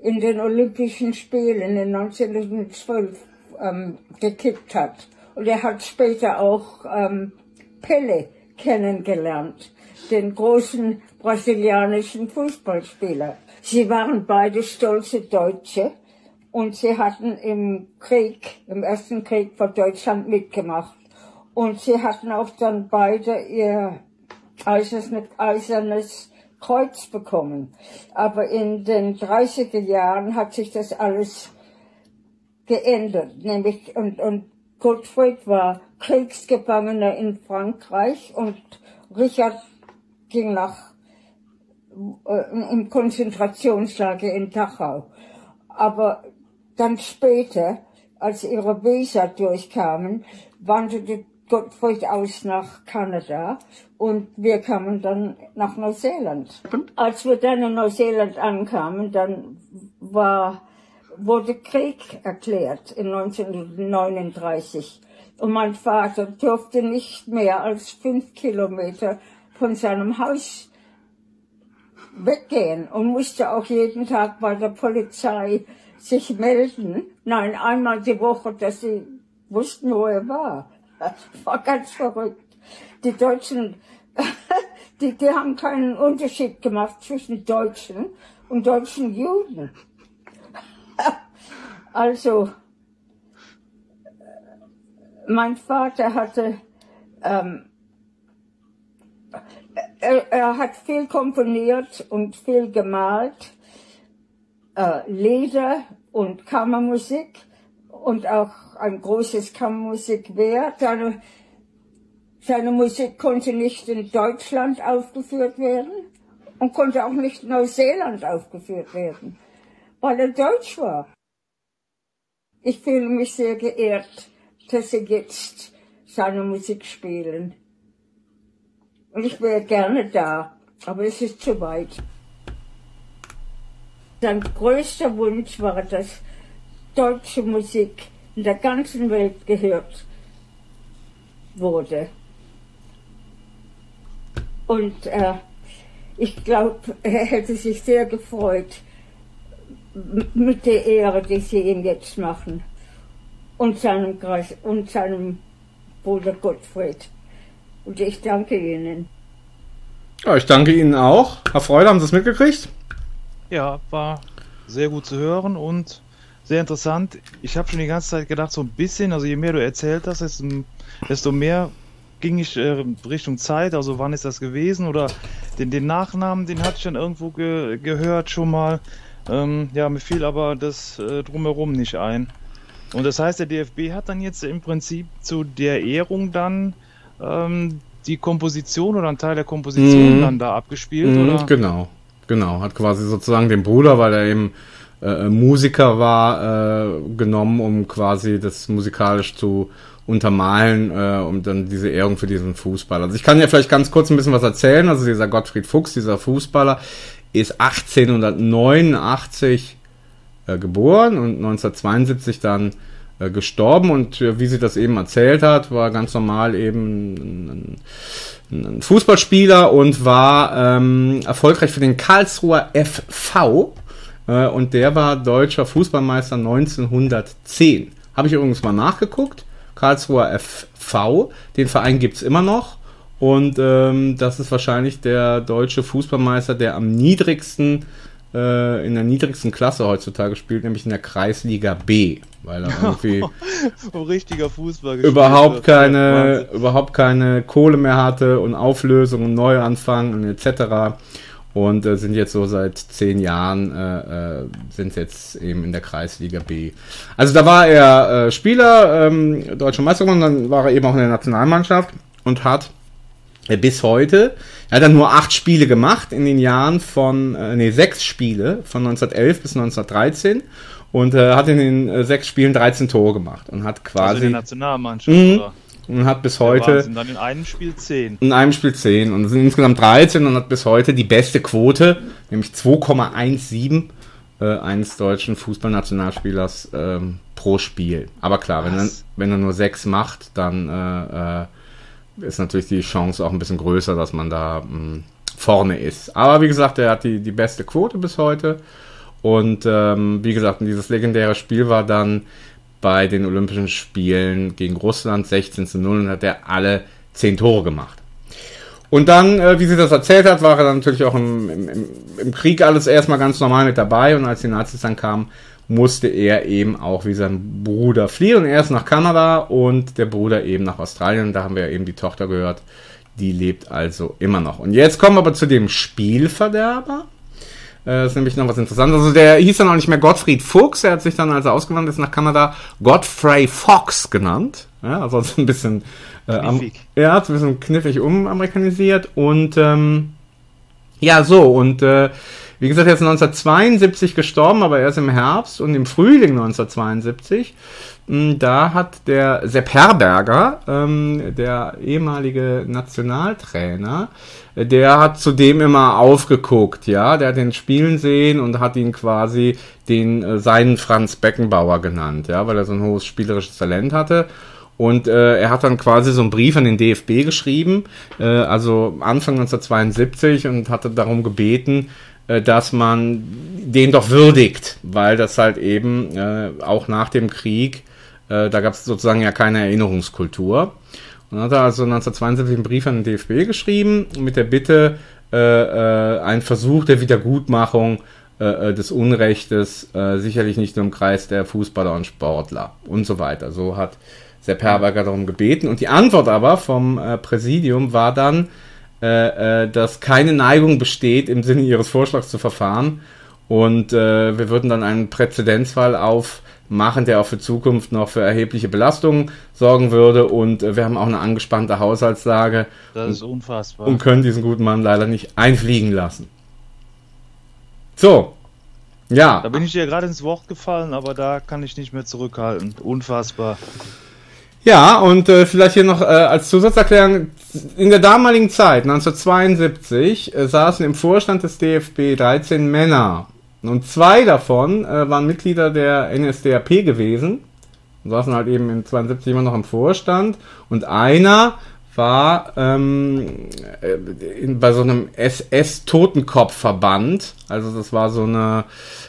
[0.02, 3.20] in den Olympischen Spielen in 1912
[3.60, 5.08] ähm, gekickt hat.
[5.36, 7.34] Und er hat später auch ähm,
[7.82, 9.74] Pele kennengelernt,
[10.10, 13.38] den großen brasilianischen Fußballspieler.
[13.62, 15.92] Sie waren beide stolze Deutsche
[16.52, 20.98] und sie hatten im Krieg, im Ersten Krieg vor Deutschland mitgemacht.
[21.54, 24.00] Und sie hatten auch dann beide ihr
[24.66, 27.76] eisernes, eisernes Kreuz bekommen.
[28.14, 31.50] Aber in den 30er Jahren hat sich das alles
[32.66, 33.38] geändert.
[33.38, 38.62] Nämlich, und, und Gottfried war Kriegsgefangener in Frankreich und
[39.16, 39.62] Richard
[40.30, 40.94] ging nach
[42.52, 45.08] im Konzentrationslager in Dachau.
[45.68, 46.24] Aber
[46.76, 47.80] dann später,
[48.20, 50.26] als ihre Visa durchkamen,
[50.60, 53.58] wanderte Gottfried aus nach Kanada
[53.98, 56.62] und wir kamen dann nach Neuseeland.
[56.96, 59.58] Als wir dann in Neuseeland ankamen, dann
[60.00, 60.62] war,
[61.18, 65.02] wurde Krieg erklärt in 1939
[65.40, 69.20] und mein Vater durfte nicht mehr als fünf Kilometer
[69.58, 70.69] von seinem Haus
[72.26, 75.66] weggehen und musste auch jeden Tag bei der Polizei
[75.98, 77.04] sich melden.
[77.26, 79.06] Nein, einmal die Woche, dass sie
[79.50, 80.70] wussten, wo er war.
[81.44, 82.44] War ganz verrückt.
[83.04, 83.76] Die Deutschen,
[85.02, 88.08] die, die haben keinen Unterschied gemacht zwischen Deutschen
[88.50, 89.72] und deutschen Juden.
[91.92, 92.52] Also,
[95.28, 96.62] mein Vater hatte,
[97.24, 97.66] ähm,
[100.00, 103.54] er, er hat viel komponiert und viel gemalt,
[104.76, 107.40] äh, Lieder und Kammermusik
[107.90, 110.80] und auch ein großes Kammermusikwerk.
[110.80, 111.22] Seine,
[112.40, 115.92] seine Musik konnte nicht in Deutschland aufgeführt werden
[116.60, 119.38] und konnte auch nicht in Neuseeland aufgeführt werden,
[120.00, 121.08] weil er Deutsch war.
[122.62, 124.30] Ich fühle mich sehr geehrt,
[124.70, 125.74] dass sie jetzt
[126.06, 127.56] seine Musik spielen.
[129.12, 130.54] Und ich wäre gerne da,
[130.86, 131.90] aber es ist zu weit.
[134.22, 136.22] Sein größter Wunsch war, dass
[136.94, 140.06] deutsche Musik in der ganzen Welt gehört
[141.56, 142.10] wurde.
[144.68, 145.34] Und äh,
[146.18, 148.82] ich glaube, er hätte sich sehr gefreut
[150.34, 152.64] mit der Ehre, die sie ihm jetzt machen.
[153.58, 155.40] Und seinem, Kreis, und seinem
[156.04, 157.10] Bruder Gottfried.
[157.90, 159.08] Und ich danke Ihnen.
[160.24, 161.38] Ja, ich danke Ihnen auch.
[161.52, 162.70] Herr Freude, haben Sie es mitgekriegt?
[163.50, 164.22] Ja, war
[164.68, 166.04] sehr gut zu hören und
[166.44, 167.18] sehr interessant.
[167.42, 170.06] Ich habe schon die ganze Zeit gedacht, so ein bisschen, also je mehr du erzählt
[170.06, 170.24] hast,
[171.10, 171.72] desto mehr
[172.20, 175.08] ging ich äh, Richtung Zeit, also wann ist das gewesen oder
[175.58, 178.82] den, den Nachnamen, den hatte ich dann irgendwo ge gehört schon mal.
[179.28, 182.28] Ähm, ja, mir fiel aber das äh, drumherum nicht ein.
[182.94, 186.76] Und das heißt, der DFB hat dann jetzt im Prinzip zu der Ehrung dann
[187.22, 190.22] ähm, die Komposition oder einen Teil der Komposition Mhm.
[190.22, 191.46] dann da abgespielt, Mhm, oder?
[191.46, 191.88] Genau,
[192.28, 192.62] genau.
[192.62, 194.52] Hat quasi sozusagen den Bruder, weil er eben
[195.02, 199.70] äh, Musiker war, äh, genommen, um quasi das musikalisch zu
[200.08, 203.06] untermalen, äh, um dann diese Ehrung für diesen Fußballer.
[203.06, 204.90] Also ich kann ja vielleicht ganz kurz ein bisschen was erzählen.
[204.90, 206.80] Also dieser Gottfried Fuchs, dieser Fußballer,
[207.32, 209.78] ist 1889
[210.48, 212.72] äh, geboren und 1972 dann
[213.20, 217.76] äh, gestorben und äh, wie sie das eben erzählt hat, war ganz normal eben ein,
[218.52, 223.74] ein, Fußballspieler und war ähm, erfolgreich für den Karlsruher FV
[224.28, 227.92] äh, und der war deutscher Fußballmeister 1910.
[228.16, 229.44] Habe ich übrigens mal nachgeguckt.
[229.76, 232.78] Karlsruher FV, den Verein gibt's immer noch.
[233.20, 237.86] Und ähm, das ist wahrscheinlich der deutsche Fußballmeister, der am niedrigsten,
[238.34, 242.20] äh, in der niedrigsten Klasse heutzutage spielt, nämlich in der Kreisliga B.
[242.44, 243.24] Weil er irgendwie
[243.92, 246.56] Wo richtiger Fußball gespielt überhaupt keine, Wahnsinn.
[246.56, 250.96] überhaupt keine Kohle mehr hatte und Auflösung und Neuanfang und etc.
[251.54, 255.82] Und äh, sind jetzt so seit zehn Jahren, äh, äh, sind jetzt eben in der
[255.82, 256.72] Kreisliga B.
[257.18, 260.94] Also da war er äh, Spieler, ähm, deutscher Meister geworden, dann war er eben auch
[260.94, 261.90] in der Nationalmannschaft
[262.24, 262.70] und hat
[263.58, 264.36] bis heute,
[264.70, 268.60] er hat dann nur acht Spiele gemacht in den Jahren von, äh, nee, sechs Spiele
[268.64, 270.44] von 1911 bis 1913
[270.92, 273.94] und äh, hat in den äh, sechs Spielen 13 Tore gemacht und hat Also in
[273.94, 275.34] quasi der Nationalmannschaft, Mhm.
[275.36, 275.54] oder?
[275.88, 276.94] und hat bis heute Wahnsinn.
[276.94, 278.18] Dann in einem Spiel 10.
[278.20, 281.40] in einem Spiel 10 und es sind insgesamt 13 und hat bis heute die beste
[281.42, 281.98] Quote,
[282.30, 283.86] nämlich 2,17
[284.40, 288.08] äh, eines deutschen Fußballnationalspielers ähm, pro Spiel.
[288.22, 291.46] Aber klar, wenn er, wenn er nur sechs macht, dann äh, äh,
[292.22, 295.00] ist natürlich die Chance auch ein bisschen größer, dass man da mh,
[295.38, 296.16] vorne ist.
[296.16, 298.58] Aber wie gesagt, er hat die, die beste Quote bis heute.
[299.22, 302.24] Und ähm, wie gesagt, dieses legendäre Spiel war dann
[302.82, 307.64] bei den Olympischen Spielen gegen Russland 16 zu 0 und hat er alle 10 Tore
[307.64, 307.98] gemacht.
[308.90, 311.86] Und dann, äh, wie sie das erzählt hat, war er dann natürlich auch im, im-
[312.18, 315.28] im Krieg alles erstmal ganz normal mit dabei und als die Nazis dann kamen,
[315.70, 320.08] musste er eben auch wie sein Bruder fliehen und er ist nach Kanada und der
[320.08, 322.62] Bruder eben nach Australien da haben wir ja eben die Tochter gehört,
[323.20, 324.60] die lebt also immer noch.
[324.60, 327.06] Und jetzt kommen wir aber zu dem Spielverderber.
[327.86, 329.00] Äh, Das ist nämlich noch was Interessantes.
[329.00, 331.54] Also der hieß dann auch nicht mehr Gottfried Fuchs, er hat sich dann, als er
[331.54, 334.68] ausgewandert ist nach Kanada, Godfrey Fox genannt.
[334.82, 335.84] Ja, also ein bisschen,
[336.28, 336.80] äh, am, Kniffig.
[336.96, 340.14] ja, ein bisschen kniffig umamerikanisiert und ähm,
[341.00, 342.10] ja, so, und äh,
[342.60, 347.54] wie gesagt, er ist 1972 gestorben, aber erst im Herbst und im Frühling 1972.
[348.08, 354.10] mh, Da hat der Sepp Herberger, ähm, der ehemalige Nationaltrainer,
[354.56, 358.92] äh, der hat zudem immer aufgeguckt, ja, der hat den spielen sehen und hat ihn
[358.92, 363.94] quasi den äh, seinen Franz Beckenbauer genannt, ja, weil er so ein hohes spielerisches Talent
[363.94, 364.28] hatte.
[364.76, 367.84] Und äh, er hat dann quasi so einen Brief an den DFB geschrieben,
[368.18, 371.90] äh, also Anfang 1972, und hatte darum gebeten,
[372.42, 373.24] dass man
[373.66, 377.84] den doch würdigt, weil das halt eben äh, auch nach dem Krieg,
[378.30, 380.74] äh, da gab es sozusagen ja keine Erinnerungskultur.
[381.32, 384.98] Und dann hat er also 1972 einen Brief an den DFB geschrieben mit der Bitte,
[385.32, 388.00] äh, äh, einen Versuch der Wiedergutmachung
[388.40, 393.06] äh, äh, des Unrechtes, äh, sicherlich nicht nur im Kreis der Fußballer und Sportler und
[393.06, 393.52] so weiter.
[393.52, 393.98] So hat
[394.42, 395.68] Sepp Herberger darum gebeten.
[395.68, 398.48] Und die Antwort aber vom äh, Präsidium war dann,
[399.02, 403.02] äh, äh, dass keine Neigung besteht, im Sinne ihres Vorschlags zu verfahren.
[403.48, 408.70] Und äh, wir würden dann einen Präzedenzfall aufmachen, der auch für Zukunft noch für erhebliche
[408.70, 410.28] Belastungen sorgen würde.
[410.28, 413.88] Und äh, wir haben auch eine angespannte Haushaltslage Das ist unfassbar.
[413.88, 416.28] und können diesen guten Mann leider nicht einfliegen lassen.
[417.96, 418.34] So.
[419.10, 419.42] Ja.
[419.42, 422.76] Da bin ich dir gerade ins Wort gefallen, aber da kann ich nicht mehr zurückhalten.
[422.84, 423.58] Unfassbar.
[424.64, 427.28] Ja, und äh, vielleicht hier noch äh, als Zusatzerklärung,
[427.78, 433.28] in der damaligen Zeit, 1972, äh, saßen im Vorstand des DFB 13 Männer.
[433.62, 437.40] Und zwei davon äh, waren Mitglieder der NSDAP gewesen.
[438.04, 440.38] Und saßen halt eben in 72 immer noch im Vorstand.
[440.70, 441.56] Und einer
[441.96, 443.48] war ähm,
[443.82, 443.94] äh,
[444.42, 447.34] in, bei so einem SS-Totenkopfverband.
[447.50, 448.64] Also das war so eine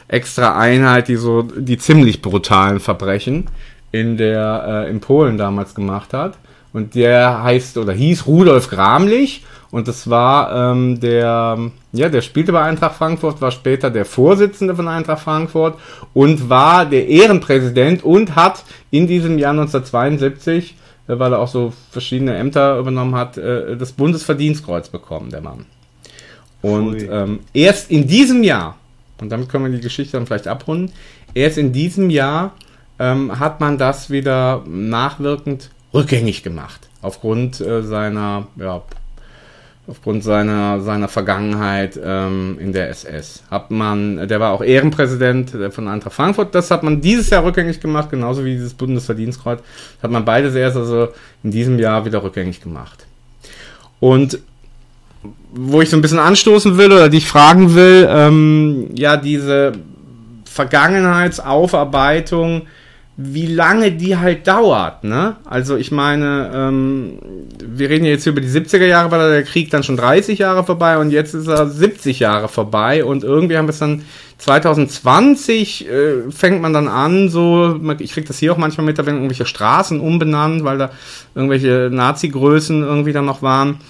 [0.08, 3.46] extra Einheit, die so die ziemlich brutalen Verbrechen
[3.92, 6.38] in der äh, in Polen damals gemacht hat.
[6.72, 12.52] Und der heißt oder hieß Rudolf Gramlich und das war ähm, der, ja, der spielte
[12.52, 15.78] bei Eintracht Frankfurt, war später der Vorsitzende von Eintracht Frankfurt
[16.12, 20.74] und war der Ehrenpräsident und hat in diesem Jahr 1972,
[21.06, 25.66] äh, weil er auch so verschiedene Ämter übernommen hat, äh, das Bundesverdienstkreuz bekommen, der Mann.
[26.62, 28.76] Und ähm, erst in diesem Jahr,
[29.20, 30.92] und damit können wir die Geschichte dann vielleicht abrunden,
[31.32, 32.52] erst in diesem Jahr
[33.00, 36.88] ähm, hat man das wieder nachwirkend rückgängig gemacht.
[37.00, 38.82] Aufgrund äh, seiner, ja,
[39.86, 43.42] aufgrund seiner, seiner Vergangenheit ähm, in der SS.
[43.50, 47.42] Hat man, der war auch Ehrenpräsident äh, von Eintracht Frankfurt, das hat man dieses Jahr
[47.42, 49.60] rückgängig gemacht, genauso wie dieses Bundesverdienstkreuz.
[50.02, 51.08] Hat man beides erst also
[51.42, 53.06] in diesem Jahr wieder rückgängig gemacht.
[53.98, 54.40] Und
[55.52, 59.72] wo ich so ein bisschen anstoßen will oder dich fragen will, ähm, ja, diese
[60.44, 62.66] Vergangenheitsaufarbeitung,
[63.22, 65.36] wie lange die halt dauert, ne?
[65.44, 67.18] Also ich meine, ähm,
[67.58, 70.96] wir reden jetzt über die 70er Jahre, weil der Krieg dann schon 30 Jahre vorbei
[70.96, 74.04] und jetzt ist er 70 Jahre vorbei und irgendwie haben wir es dann
[74.38, 79.04] 2020 äh, fängt man dann an, so, ich krieg das hier auch manchmal mit, da
[79.04, 80.90] werden irgendwelche Straßen umbenannt, weil da
[81.34, 83.80] irgendwelche Nazi-Größen irgendwie dann noch waren.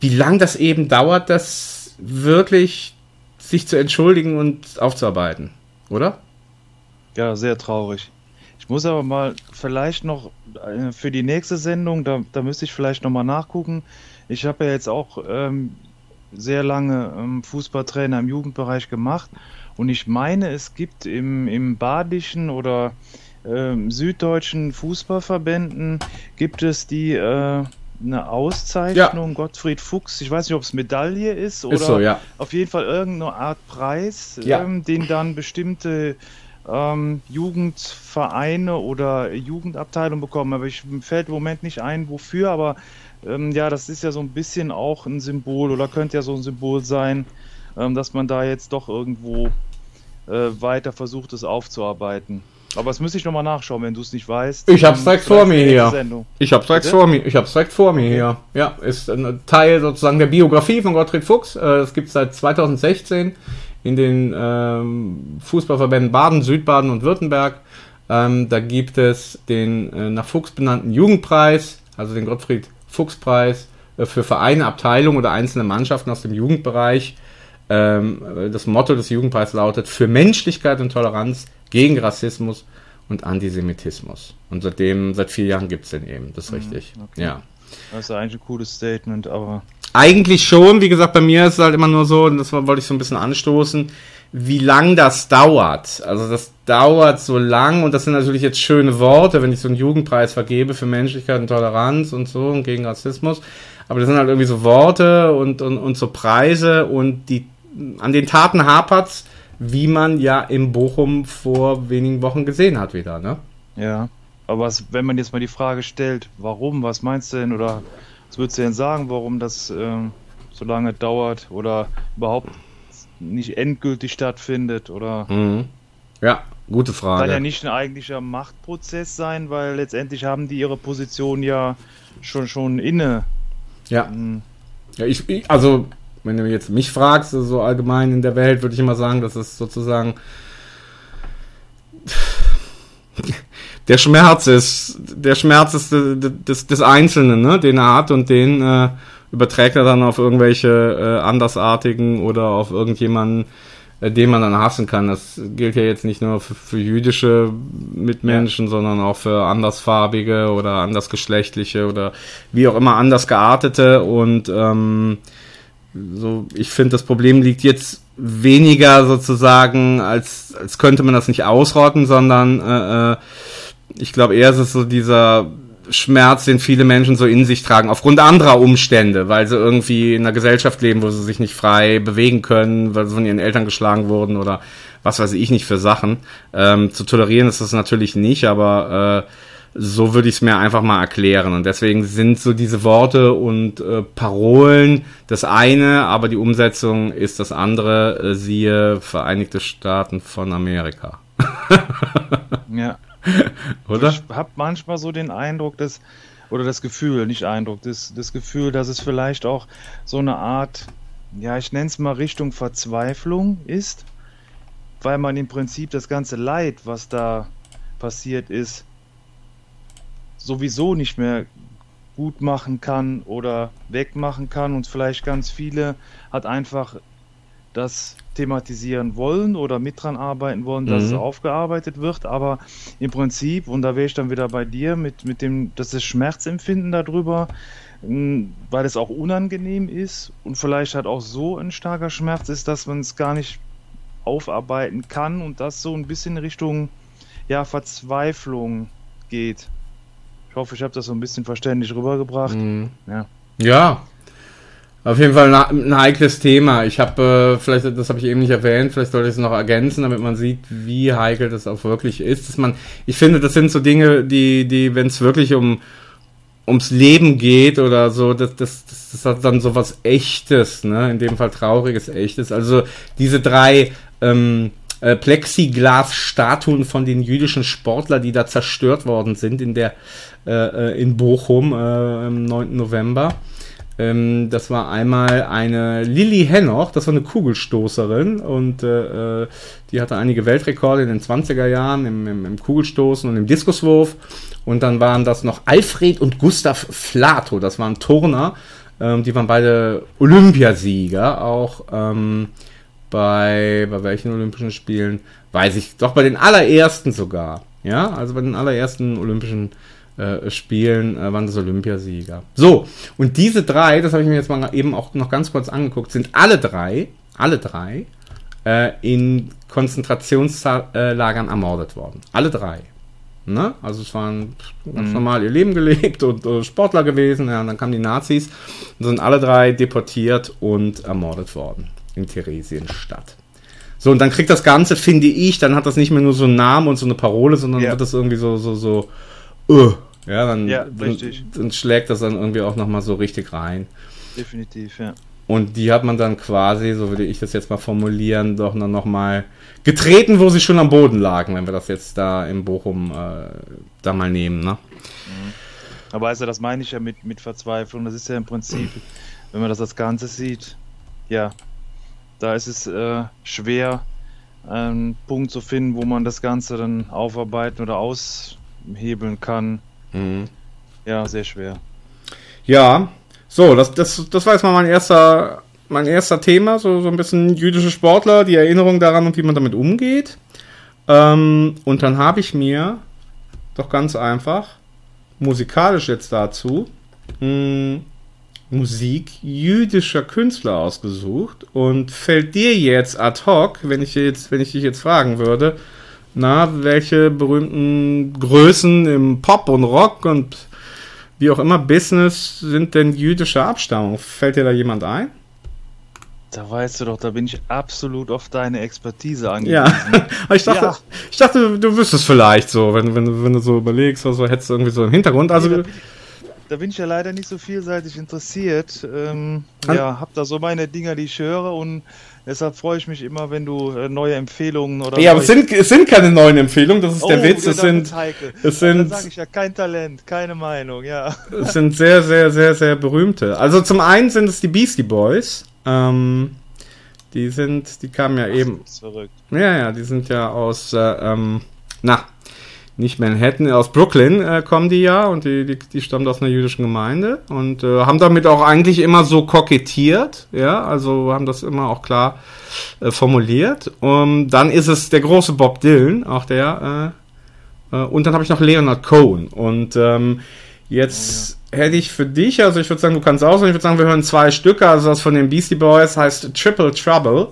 [0.00, 2.94] Wie lang das eben dauert, das wirklich
[3.38, 5.50] sich zu entschuldigen und aufzuarbeiten,
[5.88, 6.18] oder?
[7.16, 8.10] Ja, sehr traurig.
[8.66, 12.72] Ich muss aber mal vielleicht noch äh, für die nächste Sendung, da, da müsste ich
[12.72, 13.84] vielleicht nochmal nachgucken.
[14.28, 15.70] Ich habe ja jetzt auch ähm,
[16.32, 19.30] sehr lange ähm, Fußballtrainer im Jugendbereich gemacht
[19.76, 22.92] und ich meine, es gibt im, im badischen oder
[23.44, 26.00] ähm, süddeutschen Fußballverbänden
[26.36, 27.62] gibt es die äh,
[28.04, 32.20] eine Auszeichnung, Gottfried Fuchs, ich weiß nicht, ob es Medaille ist oder Ist so, ja.
[32.36, 34.62] auf jeden Fall irgendeine Art Preis, Ja.
[34.64, 36.16] ähm, den dann bestimmte
[36.68, 40.52] ähm, Jugendvereine oder Jugendabteilungen bekommen.
[40.52, 42.76] Aber ich fällt im Moment nicht ein, wofür, aber
[43.26, 46.34] ähm, ja, das ist ja so ein bisschen auch ein Symbol oder könnte ja so
[46.34, 47.24] ein Symbol sein,
[47.76, 49.46] ähm, dass man da jetzt doch irgendwo
[50.28, 52.42] äh, weiter versucht, es aufzuarbeiten.
[52.74, 54.68] Aber das müsste ich nochmal nachschauen, wenn du es nicht weißt.
[54.68, 55.88] Ich hab's Ähm, direkt vor mir hier.
[55.88, 56.26] Sendung.
[56.38, 56.96] Ich hab's direkt Bitte?
[56.96, 57.24] vor mir.
[57.24, 58.36] Ich hab's direkt vor mir hier.
[58.52, 61.56] Ja, ist ein Teil sozusagen der Biografie von Gottfried Fuchs.
[61.56, 63.34] Äh, Das gibt's seit 2016
[63.86, 67.60] in den ähm, Fußballverbänden Baden, Südbaden und Württemberg.
[68.08, 73.68] Ähm, da gibt es den äh, nach Fuchs benannten Jugendpreis, also den Gottfried Fuchs Preis
[73.96, 77.16] äh, für Vereine, Abteilungen oder einzelne Mannschaften aus dem Jugendbereich.
[77.68, 82.64] Ähm, äh, das Motto des Jugendpreises lautet für Menschlichkeit und Toleranz gegen Rassismus
[83.08, 84.34] und Antisemitismus.
[84.50, 86.92] Und seitdem, seit vier Jahren gibt's den eben, das ist richtig.
[87.02, 87.22] okay.
[87.22, 87.42] Ja.
[87.90, 89.62] Das ist eigentlich ein cooles Statement, aber
[89.96, 92.80] Eigentlich schon, wie gesagt, bei mir ist es halt immer nur so, und das wollte
[92.80, 93.90] ich so ein bisschen anstoßen,
[94.32, 96.02] wie lang das dauert.
[96.04, 99.68] Also das dauert so lang und das sind natürlich jetzt schöne Worte, wenn ich so
[99.68, 103.40] einen Jugendpreis vergebe für Menschlichkeit und Toleranz und so und gegen Rassismus.
[103.88, 107.46] Aber das sind halt irgendwie so Worte und, und, und so Preise und die
[107.98, 109.24] an den Taten hapert's,
[109.58, 113.38] wie man ja im Bochum vor wenigen Wochen gesehen hat wieder, ne?
[113.76, 114.08] Ja.
[114.46, 117.82] Aber was, wenn man jetzt mal die Frage stellt, warum, was meinst du denn oder
[118.28, 120.12] was würdest du denn sagen, warum das ähm,
[120.52, 122.50] so lange dauert oder überhaupt
[123.20, 125.66] nicht endgültig stattfindet oder Mhm.
[126.22, 127.32] Ja, gute kann Frage.
[127.32, 131.76] ja nicht ein eigentlicher Machtprozess sein, weil letztendlich haben die ihre Position ja
[132.20, 133.24] schon schon inne.
[133.88, 134.06] ja.
[134.08, 134.42] Hm,
[134.96, 135.86] Ja, ich, ich, also,
[136.24, 139.20] wenn du jetzt mich fragst, so so allgemein in der Welt, würde ich immer sagen,
[139.20, 140.14] dass es sozusagen
[143.88, 148.10] der Schmerz ist, der Schmerz ist de- de- des, des Einzelnen, ne, den er hat
[148.10, 148.88] und den äh,
[149.32, 153.44] überträgt er dann auf irgendwelche äh, Andersartigen oder auf irgendjemanden,
[154.00, 155.08] äh, den man dann hassen kann.
[155.08, 157.50] Das gilt ja jetzt nicht nur für, für jüdische
[157.94, 162.12] Mitmenschen, sondern auch für andersfarbige oder andersgeschlechtliche oder
[162.52, 165.18] wie auch immer anders geartete und ähm,
[166.14, 171.44] so, ich finde, das Problem liegt jetzt weniger sozusagen, als, als könnte man das nicht
[171.44, 173.16] ausrotten, sondern äh, äh,
[173.98, 175.50] ich glaube eher ist es so dieser
[175.90, 180.22] Schmerz, den viele Menschen so in sich tragen, aufgrund anderer Umstände, weil sie irgendwie in
[180.22, 183.64] einer Gesellschaft leben, wo sie sich nicht frei bewegen können, weil sie von ihren Eltern
[183.64, 184.60] geschlagen wurden oder
[185.02, 186.18] was weiß ich nicht für Sachen.
[186.52, 189.30] Ähm, zu tolerieren ist das natürlich nicht, aber äh,
[189.78, 191.52] so würde ich es mir einfach mal erklären.
[191.52, 197.38] Und deswegen sind so diese Worte und äh, Parolen das eine, aber die Umsetzung ist
[197.38, 201.20] das andere, äh, siehe Vereinigte Staaten von Amerika.
[202.72, 202.98] ja.
[203.88, 204.10] Oder?
[204.10, 206.00] Ich habe manchmal so den Eindruck, dass,
[206.50, 209.66] oder das Gefühl, nicht Eindruck, das, das Gefühl, dass es vielleicht auch
[210.04, 210.86] so eine Art,
[211.38, 214.04] ja, ich nenne es mal Richtung Verzweiflung ist,
[215.02, 217.48] weil man im Prinzip das ganze Leid, was da
[217.98, 218.84] passiert ist,
[220.36, 221.46] sowieso nicht mehr
[222.16, 225.96] gut machen kann oder wegmachen kann und vielleicht ganz viele
[226.32, 226.96] hat einfach
[227.72, 231.08] das thematisieren wollen oder mit dran arbeiten wollen, dass Mhm.
[231.08, 232.58] es aufgearbeitet wird, aber
[232.98, 236.04] im Prinzip, und da wäre ich dann wieder bei dir, mit, mit dem, dass das
[236.04, 237.48] Schmerzempfinden darüber,
[238.02, 242.68] mh, weil es auch unangenehm ist und vielleicht halt auch so ein starker Schmerz ist,
[242.68, 243.60] dass man es gar nicht
[244.24, 246.90] aufarbeiten kann und das so ein bisschen Richtung
[247.48, 248.90] ja, Verzweiflung
[249.28, 249.70] geht.
[250.50, 252.56] Ich hoffe, ich habe das so ein bisschen verständlich rübergebracht.
[252.56, 252.90] Mhm.
[253.06, 253.28] Ja.
[253.60, 254.06] Ja.
[255.06, 256.84] Auf jeden Fall ein, heikles Thema.
[256.84, 259.52] Ich habe, äh, vielleicht, das habe ich eben nicht erwähnt, vielleicht sollte ich es noch
[259.52, 262.48] ergänzen, damit man sieht, wie heikel das auch wirklich ist.
[262.48, 262.74] Dass man,
[263.06, 265.80] ich finde, das sind so Dinge, die, die, wenn es wirklich um
[266.66, 271.08] ums Leben geht oder so, das, das, das, das hat dann so was Echtes, ne?
[271.12, 272.50] In dem Fall trauriges Echtes.
[272.50, 272.82] Also
[273.16, 279.72] diese drei ähm, äh, Plexiglas-Statuen von den jüdischen Sportlern, die da zerstört worden sind in
[279.72, 279.94] der
[280.48, 282.74] äh, äh, in Bochum äh, am 9.
[282.74, 283.36] November.
[283.98, 289.46] Ähm, das war einmal eine Lilly Hennoch, das war eine Kugelstoßerin und äh, äh,
[289.90, 294.16] die hatte einige Weltrekorde in den 20er Jahren im, im, im Kugelstoßen und im Diskuswurf.
[294.64, 298.54] Und dann waren das noch Alfred und Gustav Flato, das waren Turner,
[299.00, 302.48] ähm, die waren beide Olympiasieger, auch ähm,
[303.10, 305.20] bei, bei welchen Olympischen Spielen,
[305.52, 307.62] weiß ich, doch bei den allerersten sogar.
[307.82, 309.70] Ja, also bei den allerersten Olympischen
[310.16, 312.42] äh, Spielen äh, waren das Olympiasieger.
[312.54, 312.86] So,
[313.18, 316.10] und diese drei, das habe ich mir jetzt mal eben auch noch ganz kurz angeguckt,
[316.12, 318.06] sind alle drei, alle drei,
[318.64, 322.20] äh, in Konzentrationslagern ermordet worden.
[322.32, 322.80] Alle drei.
[323.48, 323.74] Ne?
[323.80, 324.56] Also es waren
[324.92, 327.48] ganz normal ihr Leben gelebt und äh, Sportler gewesen.
[327.48, 328.48] Ja, und dann kamen die Nazis
[328.98, 333.36] und sind alle drei deportiert und ermordet worden in Theresienstadt.
[333.98, 336.44] So, und dann kriegt das Ganze, finde ich, dann hat das nicht mehr nur so
[336.44, 337.90] einen Namen und so eine Parole, sondern Ja.
[337.90, 339.08] wird das irgendwie so, so, so,
[339.68, 339.92] uh,
[340.26, 341.18] ja, dann, Ja, dann,
[341.54, 343.86] dann schlägt das dann irgendwie auch nochmal so richtig rein.
[344.36, 345.14] Definitiv, ja.
[345.46, 348.90] Und die hat man dann quasi, so würde ich das jetzt mal formulieren, doch dann
[348.90, 349.44] nochmal
[349.84, 353.48] getreten, wo sie schon am Boden lagen, wenn wir das jetzt da in Bochum äh,
[354.02, 354.76] da mal nehmen, ne?
[356.10, 358.04] Aber also das meine ich ja mit, mit Verzweiflung.
[358.04, 358.90] Das ist ja im Prinzip,
[359.52, 360.76] wenn man das als Ganzes sieht,
[361.28, 361.52] ja,
[362.38, 364.04] da ist es äh, schwer,
[364.66, 369.80] einen Punkt zu finden, wo man das Ganze dann aufarbeiten oder aushebeln kann.
[370.12, 370.44] Mhm.
[371.04, 371.78] Ja, sehr schwer.
[372.64, 373.08] Ja,
[373.48, 377.16] so, das, das, das war jetzt mal mein erster, mein erster Thema, so, so ein
[377.16, 380.36] bisschen jüdische Sportler, die Erinnerung daran und wie man damit umgeht.
[381.08, 382.98] Ähm, und dann habe ich mir
[383.76, 384.68] doch ganz einfach
[385.38, 386.88] musikalisch jetzt dazu
[387.40, 388.00] mh,
[388.70, 394.72] Musik jüdischer Künstler ausgesucht und fällt dir jetzt ad hoc, wenn ich jetzt, wenn ich
[394.72, 395.76] dich jetzt fragen würde,
[396.36, 400.56] na, welche berühmten Größen im Pop und Rock und
[401.38, 404.18] wie auch immer Business sind denn jüdischer Abstammung?
[404.18, 405.30] Fällt dir da jemand ein?
[406.50, 409.74] Da weißt du doch, da bin ich absolut auf deine Expertise angewiesen.
[409.74, 410.96] Ja, ich dachte, Ja.
[411.30, 414.46] ich dachte, du wüsstest vielleicht so, wenn, wenn, du- wenn du so überlegst oder so,
[414.48, 415.50] hättest du irgendwie so im Hintergrund.
[415.52, 419.06] Also, Nee, da, bin ich, da bin ich ja leider nicht so vielseitig interessiert.
[419.12, 422.02] Ähm, ja, hab da so meine Dinger, die ich höre und
[422.46, 425.70] deshalb freue ich mich immer, wenn du äh, neue Empfehlungen oder ja, aber es sind,
[425.72, 427.66] es sind keine neuen Empfehlungen, das ist Oh, der Witz.
[427.66, 428.22] Es das sind, es Ja,
[428.62, 431.34] Dann sind, sage ich ja kein Talent, keine Meinung, ja.
[431.60, 433.58] es sind sehr, sehr, sehr, sehr berühmte.
[433.58, 435.64] Also zum einen sind es die Beastie Boys.
[435.84, 436.56] Ähm,
[437.34, 439.32] die sind, die kamen ja eben Das ist verrückt.
[439.50, 441.60] Ja, ja, die sind ja aus, äh, ähm,
[442.02, 442.24] na,
[442.98, 446.50] nicht Manhattan, aus Brooklyn äh, kommen die ja und die, die, die stammen aus einer
[446.50, 451.62] jüdischen Gemeinde und äh, haben damit auch eigentlich immer so kokettiert, ja, also haben das
[451.62, 452.38] immer auch klar
[453.00, 453.92] äh, formuliert.
[454.00, 457.12] Und dann ist es der große Bob Dylan, auch der,
[457.92, 460.40] äh, äh, und dann habe ich noch Leonard Cohen und ähm,
[460.88, 463.98] jetzt hätte ich für dich, also ich würde sagen, du kannst auswählen, ich würde sagen,
[463.98, 467.48] wir hören zwei Stücke, also das von den Beastie Boys heißt Triple Trouble.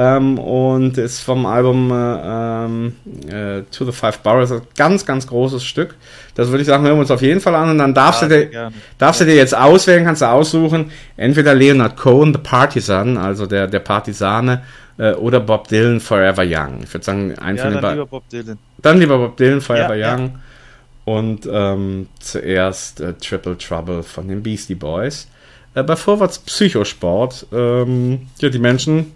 [0.00, 2.92] Ähm, und ist vom Album äh, ähm,
[3.26, 5.96] äh, To the Five Boroughs ein ganz, ganz großes Stück.
[6.36, 8.28] Das würde ich sagen, hören wir uns auf jeden Fall an und dann darfst, Ja,
[8.28, 8.74] du, dir, gerne.
[8.98, 13.66] darfst du dir jetzt auswählen, kannst du aussuchen, entweder Leonard Cohen, The Partisan, also der,
[13.66, 14.62] der Partisane,
[14.98, 16.80] äh, oder Bob Dylan, Forever Young.
[16.84, 17.98] Ich würde sagen, einen Ja, von den dann beiden.
[17.98, 18.58] lieber Bob Dylan.
[18.80, 20.14] Dann lieber Bob Dylan, Forever Ja, ja.
[20.16, 20.38] Young.
[21.06, 25.26] Und ähm, zuerst äh, Triple Trouble von den Beastie Boys.
[25.74, 29.12] Äh, bei Vorwärts Psychosport, ähm, ja, die Menschen,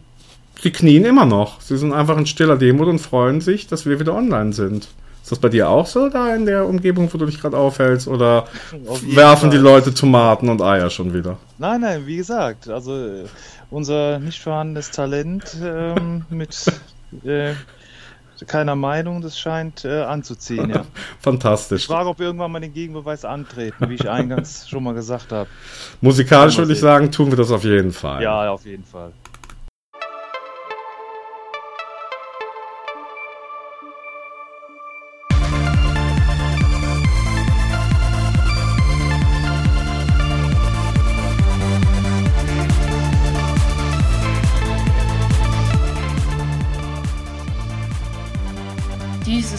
[0.64, 1.60] die knien immer noch.
[1.60, 4.88] Sie sind einfach in stiller Demut und freuen sich, dass wir wieder online sind.
[5.22, 8.08] Ist das bei dir auch so, da in der Umgebung, wo du dich gerade aufhältst?
[8.08, 8.48] Oder
[8.88, 9.64] Auf werfen die Fall.
[9.64, 11.38] Leute Tomaten und Eier schon wieder?
[11.58, 13.24] Nein, nein, wie gesagt, also äh,
[13.70, 16.66] unser nicht vorhandenes Talent ähm, mit
[17.24, 17.54] äh,
[18.46, 20.84] keiner Meinung, das scheint äh, anzuziehen, ja.
[21.20, 21.82] Fantastisch.
[21.82, 25.30] Ich frage, ob wir irgendwann mal den Gegenbeweis antreten, wie ich eingangs schon mal gesagt
[25.30, 25.48] habe.
[26.00, 28.22] Musikalisch würde ich sagen, tun wir das auf jeden Fall.
[28.24, 29.12] Ja, auf jeden Fall.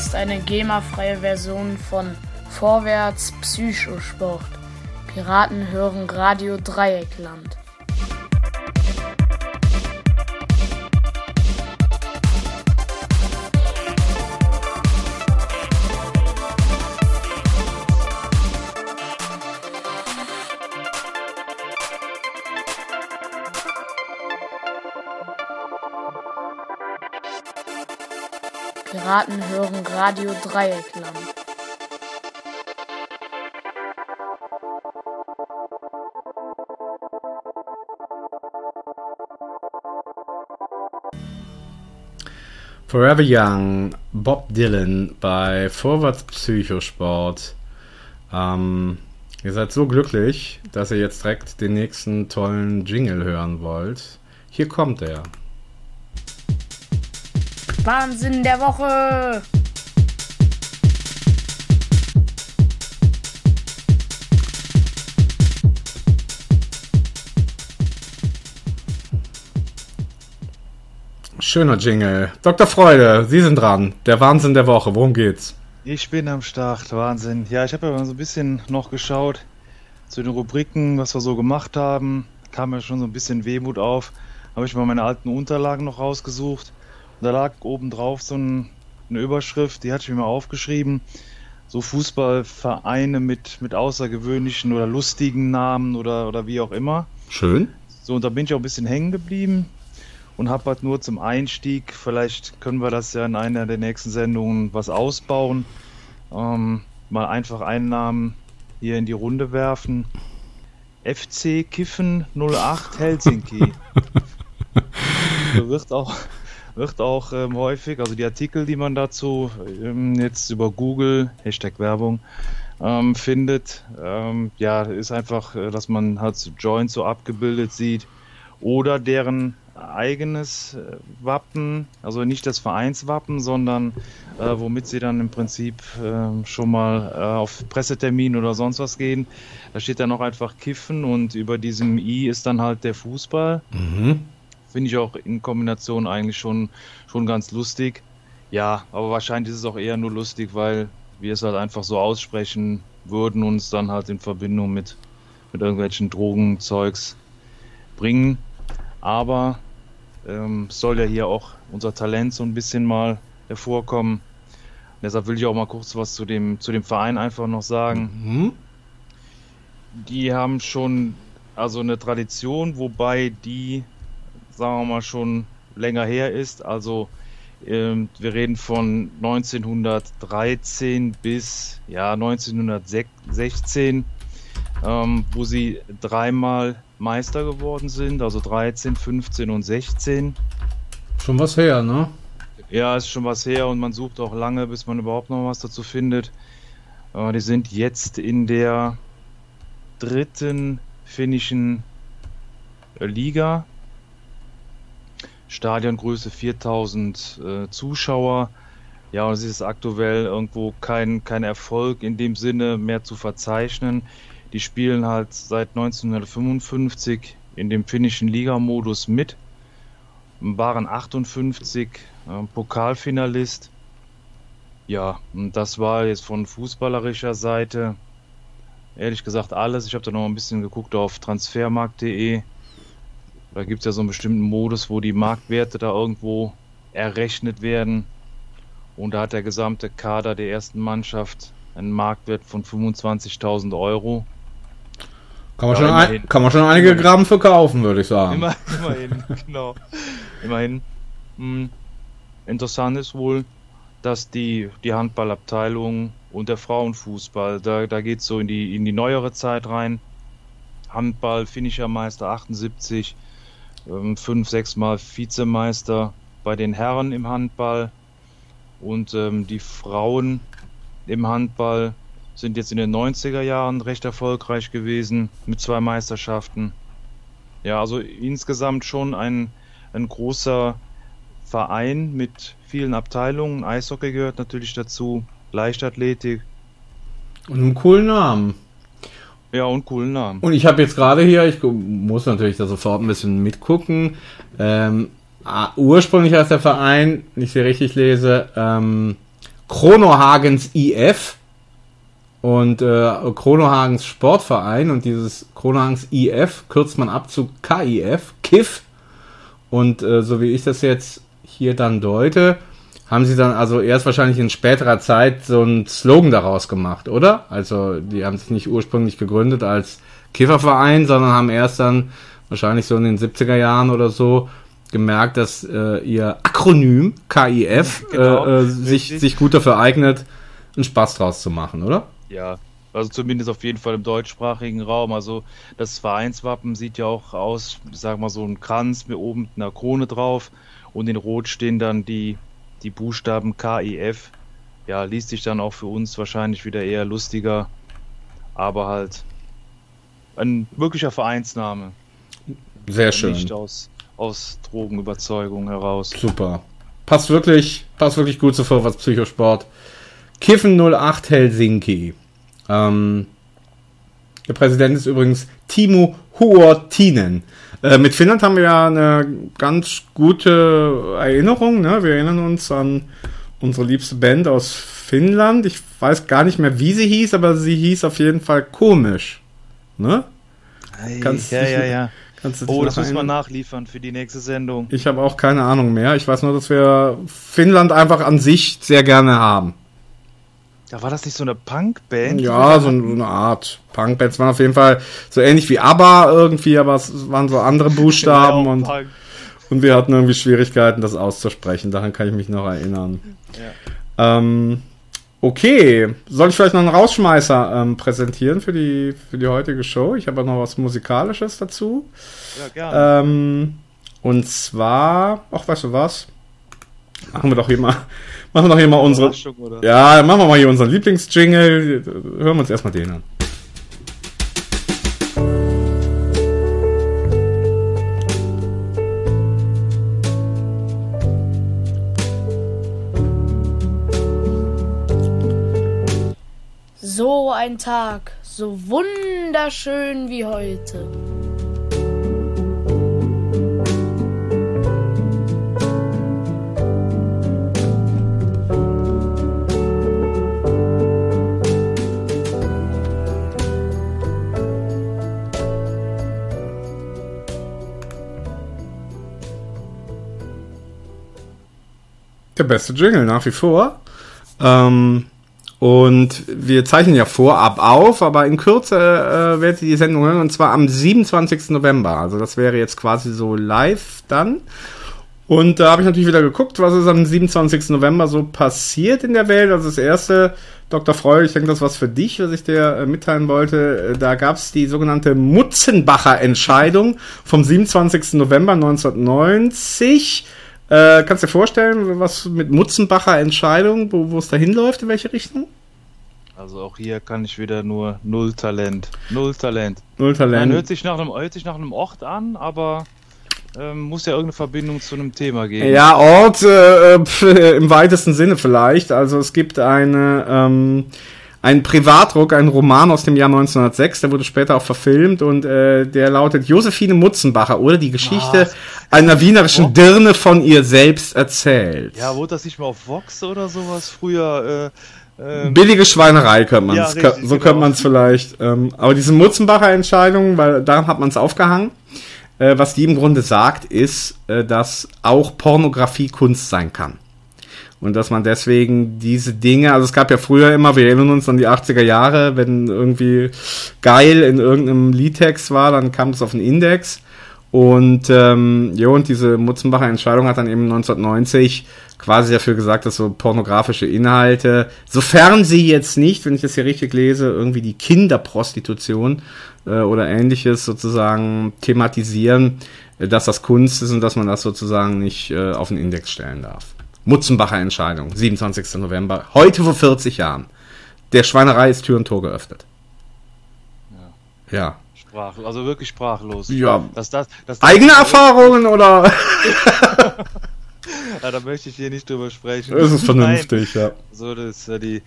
[0.08, 2.12] Ist eine GEMA-freie Version von
[2.50, 4.46] Vorwärts Psychosport.
[5.14, 7.58] Piraten hören Radio Dreieckland.
[29.04, 31.18] Piraten hören Radio Dreieckland.
[42.88, 47.56] Forever Young, Bob Dylan bei Vorwärts Psychosport.
[48.32, 49.00] Ähm,
[49.44, 54.18] ihr seid so glücklich, dass ihr jetzt direkt den nächsten tollen Jingle hören wollt.
[54.50, 55.24] Hier kommt er.
[57.86, 59.42] Wahnsinn der Woche!
[71.40, 72.32] Schöner Jingle.
[72.42, 72.68] Dr.
[72.68, 73.94] Freude, Sie sind dran.
[74.06, 74.96] Der Wahnsinn der Woche.
[74.96, 75.54] Worum geht's?
[75.84, 77.48] Ich bin am Start, Wahnsinn.
[77.50, 79.44] Ja, ich habe ja mal so ein bisschen noch geschaut
[80.08, 82.28] zu den Rubriken, was wir so gemacht haben.
[82.54, 84.14] Kam mir schon so ein bisschen Wehmut auf.
[84.56, 86.72] Habe ich mal meine alten Unterlagen noch rausgesucht.
[87.22, 88.70] Da lag oben drauf so ein,
[89.10, 91.02] eine Überschrift, die hatte ich mir mal aufgeschrieben.
[91.68, 97.08] So Fußballvereine mit, mit außergewöhnlichen oder lustigen Namen oder, oder wie auch immer.
[97.30, 97.70] Schön.
[98.04, 99.66] So, und da bin ich auch ein bisschen hängen geblieben
[100.38, 104.10] und habe halt nur zum Einstieg, vielleicht können wir das ja in einer der nächsten
[104.10, 105.66] Sendungen was ausbauen,
[106.32, 108.36] ähm, mal einfach einen Namen
[108.80, 110.06] hier in die Runde werfen.
[111.06, 113.72] FC Kiffen 08 Helsinki.
[115.56, 116.16] So wird auch,
[116.76, 119.52] wird auch ähm, häufig, also die Artikel, die man dazu
[119.82, 122.20] ähm, jetzt über Google, Hashtag Werbung,
[122.82, 128.08] ähm, findet, ähm, ja, ist einfach, äh, dass man halt so Joint so abgebildet sieht
[128.60, 133.94] oder deren eigenes äh, Wappen, also nicht das Vereinswappen, sondern
[134.40, 138.98] äh, womit sie dann im Prinzip äh, schon mal äh, auf Pressetermin oder sonst was
[138.98, 139.28] gehen.
[139.74, 143.62] Da steht dann noch einfach Kiffen und über diesem I ist dann halt der Fußball.
[143.72, 144.33] Mhm.
[144.74, 146.72] Finde ich auch in Kombination eigentlich schon,
[147.06, 148.02] schon ganz lustig.
[148.50, 152.00] Ja, aber wahrscheinlich ist es auch eher nur lustig, weil wir es halt einfach so
[152.00, 154.98] aussprechen würden und es dann halt in Verbindung mit,
[155.52, 157.16] mit irgendwelchen Drogenzeugs
[157.98, 158.40] bringen.
[159.00, 159.60] Aber
[160.28, 163.20] ähm, soll ja hier auch unser Talent so ein bisschen mal
[163.50, 164.22] hervorkommen.
[165.04, 168.10] Deshalb will ich auch mal kurz was zu dem, zu dem Verein einfach noch sagen.
[168.24, 168.54] Mhm.
[170.08, 171.14] Die haben schon
[171.56, 173.84] also eine Tradition, wobei die,
[174.56, 175.46] sagen wir mal, schon
[175.76, 176.64] länger her ist.
[176.64, 177.10] Also
[177.66, 184.06] ähm, wir reden von 1913 bis ja 1916,
[184.86, 190.36] ähm, wo sie dreimal Meister geworden sind, also 13, 15 und 16.
[191.24, 192.10] Schon was her, ne?
[192.70, 195.60] Ja, ist schon was her und man sucht auch lange, bis man überhaupt noch was
[195.60, 196.32] dazu findet.
[197.14, 198.98] Äh, die sind jetzt in der
[200.00, 201.84] dritten finnischen
[203.00, 203.66] Liga.
[205.54, 208.54] Stadiongröße 4000 äh, Zuschauer.
[209.12, 214.08] Ja, und es ist aktuell irgendwo kein, kein Erfolg in dem Sinne mehr zu verzeichnen.
[214.54, 219.38] Die spielen halt seit 1955 in dem finnischen Ligamodus mit,
[220.40, 223.72] waren 58 äh, Pokalfinalist.
[224.88, 227.98] Ja, und das war jetzt von fußballerischer Seite
[228.96, 229.88] ehrlich gesagt alles.
[229.88, 232.44] Ich habe da noch ein bisschen geguckt auf transfermarkt.de.
[233.54, 236.54] Da gibt es ja so einen bestimmten Modus, wo die Marktwerte da irgendwo
[236.92, 238.06] errechnet werden.
[238.98, 244.26] Und da hat der gesamte Kader der ersten Mannschaft einen Marktwert von 25.000 Euro.
[245.58, 247.04] Kann man, Ja, schon, ein, kann man schon einige Immerhin.
[247.04, 248.36] Gramm verkaufen, würde ich sagen.
[248.36, 249.76] Immer, immerhin, genau.
[250.44, 250.82] Immerhin.
[251.38, 251.70] Hm.
[252.46, 253.46] Interessant ist wohl,
[254.02, 258.84] dass die, die Handballabteilung und der Frauenfußball, da, da geht es so in die, in
[258.84, 260.00] die neuere Zeit rein.
[260.90, 263.16] Handball, finnischer Meister 78,
[263.88, 266.14] ähm, fünf, sechs Mal Vizemeister
[266.44, 267.92] bei den Herren im Handball
[268.82, 270.40] und ähm, die Frauen
[271.08, 271.94] im Handball
[272.36, 276.74] sind jetzt in den 90er Jahren recht erfolgreich gewesen mit zwei Meisterschaften.
[277.64, 279.50] Ja, also insgesamt schon ein,
[279.94, 280.76] ein großer
[281.46, 283.64] Verein mit vielen Abteilungen.
[283.64, 286.42] Eishockey gehört natürlich dazu, Leichtathletik,
[287.48, 288.56] Und einen coolen Namen.
[289.54, 290.40] Ja und coolen Namen.
[290.40, 294.16] Und ich habe jetzt gerade hier, ich muss natürlich da sofort ein bisschen mitgucken.
[294.60, 295.10] Ähm,
[295.76, 299.16] ursprünglich heißt der Verein, wenn ich sie richtig lese, ähm,
[299.68, 301.38] Kronohagens IF
[302.42, 308.82] und äh, Kronohagens Sportverein und dieses Kronohagens IF kürzt man ab zu KIF, KIF.
[309.70, 312.58] Und äh, so wie ich das jetzt hier dann deute,
[313.10, 317.46] haben sie dann also erst wahrscheinlich in späterer Zeit so einen Slogan daraus gemacht, oder?
[317.50, 320.00] Also die haben sich nicht ursprünglich gegründet als
[320.34, 322.12] Kifferverein, sondern haben erst dann
[322.50, 324.50] wahrscheinlich so in den 70er Jahren oder so
[324.92, 329.20] gemerkt, dass äh, ihr Akronym KIF Genau, äh, äh, sich, richtig.
[329.20, 330.26] sich gut dafür eignet,
[330.76, 332.08] einen Spaß draus zu machen, oder?
[332.30, 332.58] Ja,
[332.94, 335.12] also zumindest auf jeden Fall im deutschsprachigen Raum.
[335.12, 335.44] Also
[335.78, 340.08] das Vereinswappen sieht ja auch aus, sag mal so ein Kranz mit oben einer Krone
[340.08, 340.52] drauf
[340.94, 342.38] und in Rot stehen dann die,
[342.84, 344.32] die Buchstaben KIF.
[344.88, 347.70] Ja, liest sich dann auch für uns wahrscheinlich wieder eher lustiger,
[348.54, 349.24] aber halt
[350.36, 351.92] ein wirklicher Vereinsname,
[352.90, 353.34] Sehr schön.
[353.34, 356.10] nicht aus, aus Drogenüberzeugung heraus.
[356.10, 356.62] Super.
[357.06, 359.66] Passt wirklich, passt wirklich gut zu Vorwärts Psychosport.
[360.42, 362.14] Kiffen 08 Helsinki.
[362.68, 363.28] Ähm,
[364.48, 367.44] der Präsident ist übrigens Timo Huortinen.
[367.84, 369.28] Äh, mit Finnland haben wir ja eine
[369.58, 371.82] ganz gute Erinnerung.
[371.82, 372.02] Ne?
[372.02, 373.04] Wir erinnern uns an
[373.60, 375.66] unsere liebste Band aus Finnland.
[375.66, 379.42] Ich weiß gar nicht mehr, wie sie hieß, aber sie hieß auf jeden Fall komisch.
[379.98, 380.24] Ne?
[381.20, 382.10] Kannst ja, ja, ja.
[382.42, 384.88] Kannst Oh, das müssen wir nachliefern für die nächste Sendung.
[384.90, 386.16] Ich habe auch keine Ahnung mehr.
[386.16, 389.74] Ich weiß nur, dass wir Finnland einfach an sich sehr gerne haben.
[390.94, 392.40] Da war das nicht so eine Punkband?
[392.40, 396.78] Ja, so, so eine Art Punkbands waren auf jeden Fall so ähnlich wie ABBA irgendwie,
[396.78, 399.08] aber es waren so andere Buchstaben und, Punk.
[399.72, 401.90] und wir hatten irgendwie Schwierigkeiten, das auszusprechen.
[401.90, 403.20] Daran kann ich mich noch erinnern.
[404.20, 404.84] Ähm,
[405.42, 410.14] okay, soll ich vielleicht noch einen Rausschmeißer ähm, präsentieren für die, für die heutige Show?
[410.14, 412.08] Ich habe auch noch was Musikalisches dazu.
[412.60, 413.20] Ja, gerne.
[413.28, 413.74] Ähm,
[414.22, 416.28] und zwar, ach, weißt du was?
[417.32, 417.96] Machen wir doch hier mal,
[418.54, 419.32] Machen wir doch hier mal unsere.
[419.82, 422.04] Ja, machen wir mal hier unseren Lieblingsjingle.
[422.38, 423.24] Hören wir uns erstmal den an.
[437.02, 441.08] So ein Tag, so wunderschön wie heute.
[462.58, 464.00] Der beste Jingle nach wie vor.
[464.60, 465.26] Ähm,
[465.80, 470.40] und wir zeichnen ja vorab auf, aber in Kürze äh, werdet ihr die Sendung hören
[470.40, 471.72] und zwar am 27.
[471.72, 472.18] November.
[472.18, 474.62] Also das wäre jetzt quasi so live dann.
[475.46, 477.90] Und da habe ich natürlich wieder geguckt, was ist am 27.
[477.90, 479.72] November so passiert in der Welt.
[479.72, 480.54] Also das erste,
[480.90, 481.14] Dr.
[481.14, 484.14] Freud, ich denke, das ist was für dich, was ich dir äh, mitteilen wollte.
[484.14, 488.34] Äh, Da gab es die sogenannte Mutzenbacher Entscheidung vom 27.
[488.34, 490.46] November 1990.
[490.94, 495.34] Äh, kannst du dir vorstellen, was mit Mutzenbacher Entscheidung, wo, es da hinläuft, in welche
[495.34, 495.68] Richtung?
[496.56, 499.10] Also auch hier kann ich wieder nur null Talent.
[499.32, 500.04] Null Talent.
[500.20, 500.72] Null Man Talent.
[500.72, 503.06] hört sich nach einem, hört sich nach einem Ort an, aber
[503.76, 505.90] ähm, muss ja irgendeine Verbindung zu einem Thema geben.
[505.90, 509.12] Ja, Ort äh, pf, im weitesten Sinne vielleicht.
[509.12, 511.06] Also es gibt eine, ähm,
[511.64, 516.06] einen Privatdruck, einen Roman aus dem Jahr 1906, der wurde später auch verfilmt und äh,
[516.06, 518.70] der lautet Josephine Mutzenbacher oder die Geschichte
[519.10, 522.18] einer wienerischen Dirne von ihr selbst erzählt.
[522.18, 524.92] Ja, wurde das nicht mal auf Vox oder sowas früher?
[525.40, 527.64] Äh, ähm, Billige Schweinerei könnte man Ja, es, richtig, so genau.
[527.64, 528.60] könnte man es vielleicht.
[528.60, 531.92] Ähm, aber diese Mutzenbacher Entscheidung, weil daran hat man es aufgehangen.
[532.60, 537.20] Äh, was die im Grunde sagt, ist, äh, dass auch Pornografie Kunst sein kann.
[538.04, 541.48] Und dass man deswegen diese Dinge, also es gab ja früher immer, wir erinnern uns
[541.48, 543.50] an die 80er Jahre, wenn irgendwie
[544.02, 547.22] geil in irgendeinem Liedtext war, dann kam das auf den Index.
[547.72, 551.86] Und ähm, ja, und diese Mutzenbacher Entscheidung hat dann eben 1990
[552.18, 556.84] quasi dafür gesagt, dass so pornografische Inhalte, sofern sie jetzt nicht, wenn ich das hier
[556.84, 559.42] richtig lese, irgendwie die Kinderprostitution
[559.86, 562.80] äh, oder ähnliches sozusagen thematisieren,
[563.18, 566.32] äh, dass das Kunst ist und dass man das sozusagen nicht äh, auf den Index
[566.32, 566.94] stellen darf.
[567.26, 568.96] Mutzenbacher Entscheidung, 27.
[568.96, 570.66] November, heute vor 40 Jahren.
[571.32, 572.86] Der Schweinerei ist Tür und Tor geöffnet.
[574.72, 574.98] Ja.
[575.16, 576.68] sprach, also wirklich sprachlos.
[576.70, 577.08] Ja.
[577.14, 579.32] Dass das, dass das Eigene Erfahrungen oder?
[581.42, 582.96] Ja, da möchte ich hier nicht drüber sprechen.
[582.98, 584.12] Es ist vernünftig, ja.
[584.32, 585.22] So, das ist ja die,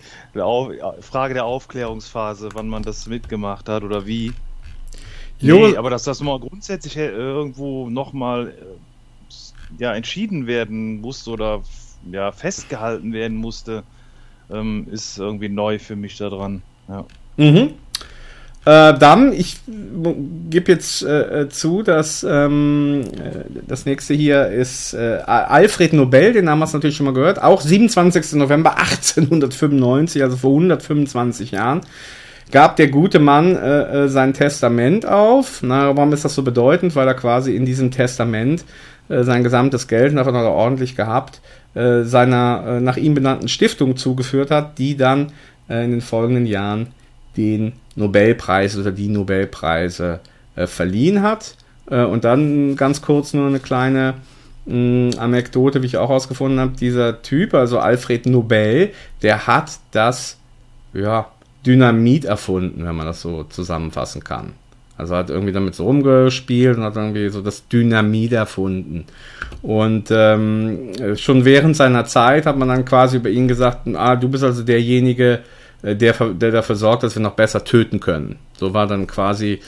[1.01, 4.33] Frage der Aufklärungsphase, wann man das mitgemacht hat oder wie.
[5.39, 8.53] Jo, Nee, aber dass das mal grundsätzlich äh, irgendwo nochmal
[9.77, 11.61] ja, entschieden werden musste oder
[12.11, 13.83] ja, festgehalten werden musste,
[14.51, 16.61] ähm, ist irgendwie neu für mich da dran.
[16.87, 17.05] Ja.
[17.37, 17.73] Mhm.
[18.67, 19.61] Äh, dann, ich
[20.49, 26.33] gebe jetzt äh, äh, zu, dass ähm, äh, das nächste hier ist äh, Alfred Nobel,
[26.33, 28.33] den Namen hast du natürlich schon mal gehört, auch 27.
[28.33, 31.79] November 1895, also vor 125 Jahren,
[32.51, 35.61] gab der gute Mann äh, äh, sein Testament auf.
[35.63, 36.93] Na, warum ist das so bedeutend?
[36.93, 38.65] Weil er quasi in diesem Testament
[39.07, 41.39] äh, sein gesamtes Geld, davon hat er ordentlich gehabt,
[41.77, 45.31] äh, seiner äh, nach ihm benannten Stiftung zugeführt hat, die dann
[45.69, 46.87] äh, in den folgenden Jahren
[47.37, 50.19] den Nobelpreis oder die Nobelpreise
[50.55, 51.55] äh, verliehen hat.
[51.89, 54.15] Äh, und dann ganz kurz nur eine kleine
[54.65, 56.73] mh, Anekdote, wie ich auch herausgefunden habe.
[56.79, 60.37] Dieser Typ, also Alfred Nobel, der hat das
[60.93, 61.27] ja,
[61.65, 64.53] Dynamit erfunden, wenn man das so zusammenfassen kann.
[64.97, 69.05] Also hat irgendwie damit so rumgespielt und hat irgendwie so das Dynamit erfunden.
[69.61, 74.27] Und ähm, schon während seiner Zeit hat man dann quasi über ihn gesagt, ah, du
[74.27, 75.39] bist also derjenige,
[75.83, 78.37] äh, der, der dafür sorgt, dass wir noch besser töten können.
[78.57, 79.59] So war dann quasi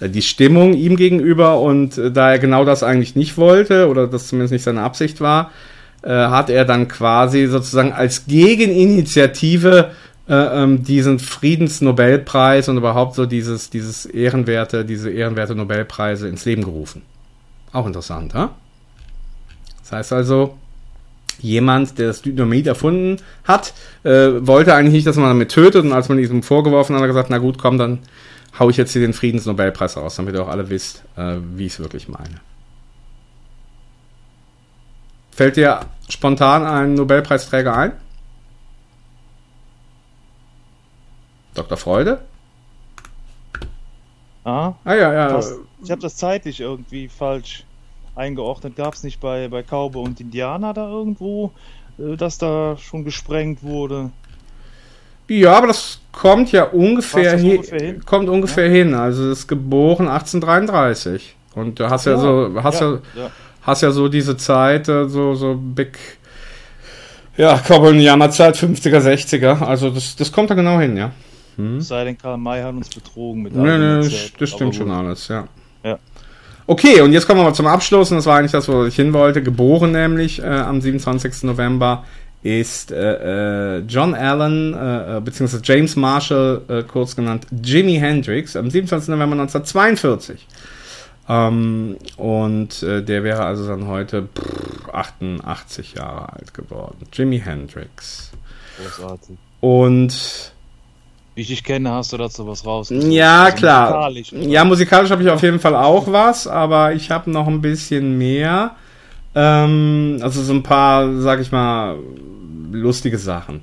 [0.00, 4.08] äh, die Stimmung ihm gegenüber und äh, da er genau das eigentlich nicht wollte oder
[4.08, 5.50] das zumindest nicht seine Absicht war,
[6.04, 9.92] hat er dann quasi sozusagen als Gegeninitiative
[10.28, 16.62] äh, ähm, diesen Friedensnobelpreis und überhaupt so dieses, dieses ehrenwerte, diese ehrenwerte Nobelpreise ins Leben
[16.62, 17.02] gerufen.
[17.72, 18.54] Auch interessant, ha?
[19.80, 20.56] Das heißt also,
[21.40, 25.84] jemand, der das Dynamit erfunden hat, äh, wollte eigentlich nicht, dass man damit tötet.
[25.84, 27.98] Und als man diesem vorgeworfen hat, hat er gesagt, na gut, komm, dann
[28.58, 31.72] hau ich jetzt hier den Friedensnobelpreis raus, damit ihr auch alle wisst, äh, wie ich
[31.72, 32.40] es wirklich meine.
[35.32, 37.92] Fällt dir spontan ein Nobelpreisträger ein?
[41.54, 41.76] Dr.
[41.76, 42.20] Freude?
[44.44, 45.28] Ah, Ah ja, ja.
[45.28, 47.64] das, ich habe das zeitlich irgendwie falsch
[48.16, 48.76] eingeordnet.
[48.76, 51.52] Gab es nicht bei, bei Cowboy und Indianer da irgendwo,
[51.98, 54.10] äh, dass da schon gesprengt wurde?
[55.28, 58.04] Ja, aber das kommt ja ungefähr, Passt das hi- ungefähr hin?
[58.04, 58.94] kommt ungefähr hin.
[58.94, 61.36] Also es ist geboren 1833.
[61.54, 63.30] Und du hast ja, so, hast ja, ja.
[63.62, 65.98] hast ja so diese Zeit, äh, so, so Big,
[67.36, 69.62] ja, Cowboy Jammerzeit, 50er, 60er.
[69.64, 71.12] Also das, das kommt da genau hin, ja.
[71.56, 71.80] Hm?
[71.80, 74.40] Sei denn, Karl May hat uns betrogen mit nee, Erzählt.
[74.40, 75.46] das stimmt schon alles, ja.
[75.84, 75.98] Ja.
[76.66, 78.94] Okay, und jetzt kommen wir mal zum Abschluss, und das war eigentlich das, wo ich
[78.94, 79.42] hin wollte.
[79.42, 81.42] Geboren nämlich äh, am 27.
[81.42, 82.04] November
[82.42, 88.56] ist äh, äh, John Allen, äh, äh, beziehungsweise James Marshall, äh, kurz genannt Jimi Hendrix,
[88.56, 89.08] am 27.
[89.10, 90.46] November 1942.
[91.28, 97.06] Ähm, und äh, der wäre also dann heute pff, 88 Jahre alt geworden.
[97.12, 98.32] Jimi Hendrix.
[98.82, 99.36] Großartig.
[99.60, 100.52] Und
[101.34, 102.90] Wie ich dich kenne, hast du dazu was raus.
[102.90, 104.10] Ja, Also klar.
[104.10, 104.32] musikalisch?
[104.50, 108.18] Ja, musikalisch habe ich auf jeden Fall auch was, aber ich habe noch ein bisschen
[108.18, 108.72] mehr.
[109.34, 111.96] Ähm, also so ein paar, sag ich mal,
[112.70, 113.62] lustige Sachen.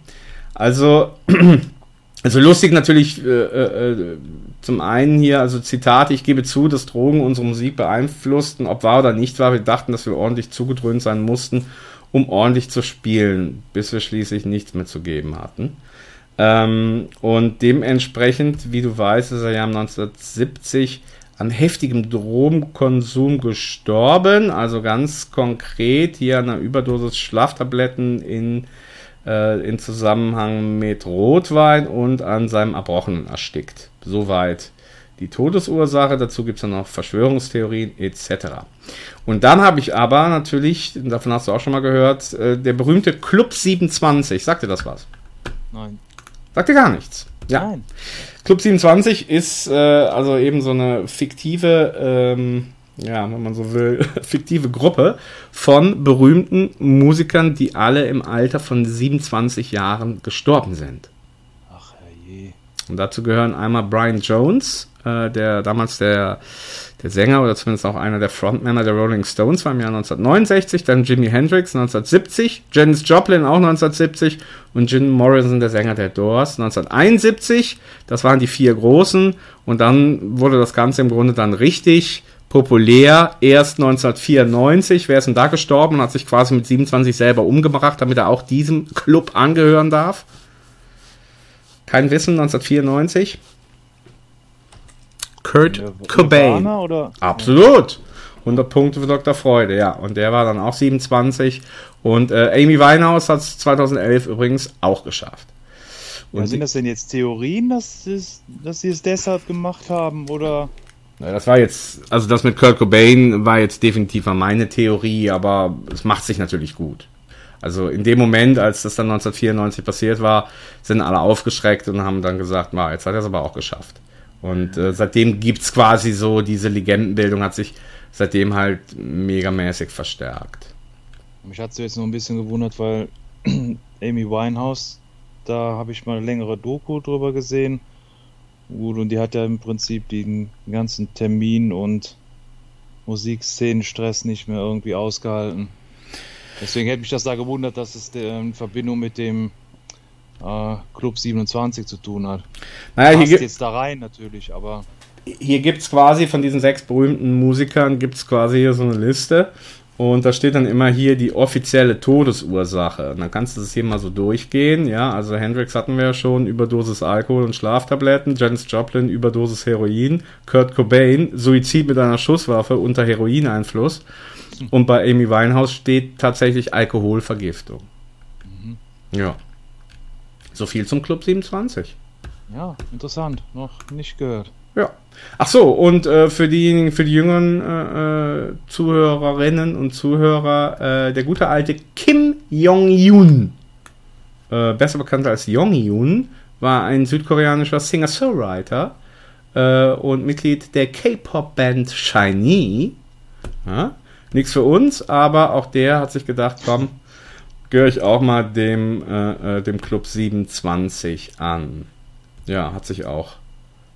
[0.55, 1.11] Also,
[2.23, 4.17] also lustig natürlich äh, äh,
[4.61, 8.99] zum einen hier, also Zitate, ich gebe zu, dass Drogen unsere Musik beeinflussten, ob wahr
[8.99, 11.65] oder nicht wahr, wir dachten, dass wir ordentlich zugedröhnt sein mussten,
[12.11, 15.77] um ordentlich zu spielen, bis wir schließlich nichts mehr zu geben hatten.
[16.41, 21.01] Ähm, und dementsprechend, wie du weißt, ist er ja 1970
[21.37, 24.49] an heftigem Drogenkonsum gestorben.
[24.49, 28.67] Also ganz konkret hier an einer Überdosis Schlaftabletten in,
[29.25, 33.89] äh, in Zusammenhang mit Rotwein und an seinem Erbrochenen erstickt.
[34.05, 34.71] Soweit
[35.19, 36.15] die Todesursache.
[36.15, 38.63] Dazu gibt es dann noch Verschwörungstheorien etc.
[39.25, 42.71] Und dann habe ich aber natürlich, davon hast du auch schon mal gehört, äh, der
[42.71, 44.41] berühmte Club 27.
[44.41, 45.05] Sagt dir das was?
[45.73, 45.99] Nein.
[46.59, 47.25] Sagt dir gar nichts.
[47.47, 47.69] Ja.
[47.69, 47.85] Nein.
[48.43, 54.05] Club 27 ist äh, also eben so eine fiktive, ähm, ja, wenn man so will,
[54.21, 55.17] fiktive Gruppe
[55.53, 61.09] von berühmten Musikern, die alle im Alter von 27 Jahren gestorben sind.
[61.73, 62.51] Ach herrje.
[62.89, 66.39] Und dazu gehören einmal Brian Jones, äh, der damals der,
[67.01, 70.83] der Sänger oder zumindest auch einer der Frontmänner der Rolling Stones war im Jahr 1969,
[70.83, 74.39] dann Jimi Hendrix 1970, Janis Joplin auch 1970
[74.73, 77.79] und Jim Morrison, der Sänger der Doors, 1971.
[78.07, 79.35] Das waren die vier großen
[79.65, 83.35] und dann wurde das Ganze im Grunde dann richtig populär.
[83.41, 88.01] Erst 1994, wer ist denn da gestorben und hat sich quasi mit 27 selber umgebracht,
[88.01, 90.25] damit er auch diesem Club angehören darf?
[91.85, 93.39] Kein Wissen, 1994.
[95.49, 96.65] Kurt Ja, Cobain.
[97.19, 97.99] Absolut.
[98.41, 99.33] 100 Punkte für Dr.
[99.33, 99.91] Freude, ja.
[99.91, 101.61] Und der war dann auch 27.
[102.03, 105.47] Und äh, Amy Winehouse hat es 2011 übrigens auch geschafft.
[106.31, 110.29] Ja, Und sind das denn jetzt Theorien, dass, es, dass sie es deshalb gemacht haben?
[110.29, 110.69] Oder?
[111.19, 115.75] Ja, das war jetzt, also das mit Kurt Cobain war jetzt definitiv meine Theorie, aber
[115.91, 117.07] es macht sich natürlich gut.
[117.61, 120.47] Also in dem Moment, als das dann 1994 passiert war,
[120.81, 123.99] sind alle aufgeschreckt und haben dann gesagt, na, jetzt hat er es aber auch geschafft.
[124.41, 127.73] Und äh, seitdem gibt's quasi so, diese Legendenbildung hat sich
[128.11, 130.73] seitdem halt megamäßig verstärkt.
[131.43, 133.09] Mich hat es jetzt nur ein bisschen gewundert, weil
[134.01, 134.99] Amy Winehouse,
[135.45, 137.81] da habe ich mal eine längere Doku drüber gesehen.
[138.69, 142.15] Gut, und die hat ja im Prinzip den ganzen Termin und
[143.07, 145.69] Musikszenenstress nicht mehr irgendwie ausgehalten.
[146.61, 149.51] Deswegen hätte mich das da gewundert, dass es der, in Verbindung mit dem
[150.43, 152.43] äh, Club 27 zu tun hat.
[152.95, 154.83] Naja, hier, Passt gibt, jetzt da rein natürlich, aber
[155.25, 159.51] hier gibt's quasi von diesen sechs berühmten Musikern gibt's quasi hier so eine Liste
[159.97, 163.11] und da steht dann immer hier die offizielle Todesursache.
[163.11, 166.13] Und dann kannst du das hier mal so durchgehen, ja, also Hendrix hatten wir ja
[166.13, 172.77] schon, Überdosis Alkohol und Schlaftabletten, Janis Joplin, Überdosis Heroin, Kurt Cobain, Suizid mit einer Schusswaffe
[172.77, 174.05] unter Heroineinfluss
[174.71, 177.81] und bei Amy Winehouse steht tatsächlich Alkoholvergiftung.
[179.11, 179.35] Ja.
[180.59, 181.95] So viel zum Club 27.
[182.53, 183.41] ja, interessant.
[183.53, 184.51] Noch nicht gehört.
[184.75, 184.89] Ja.
[185.37, 191.13] Ach so, und äh, für diejenigen, für die jüngeren äh, äh, Zuhörerinnen und Zuhörer, äh,
[191.13, 193.53] der gute alte Kim Jong-un,
[194.51, 196.27] äh, besser bekannt als Jong-un,
[196.59, 198.95] war ein südkoreanischer Singer-Songwriter
[199.53, 202.97] äh, und Mitglied der K-Pop-Band Shiny.
[203.65, 203.95] Ja?
[204.33, 206.89] Nichts für uns, aber auch der hat sich gedacht, komm,
[207.69, 211.85] gehöre ich auch mal dem, äh, äh, dem Club 27 an.
[212.45, 213.33] Ja, hat sich auch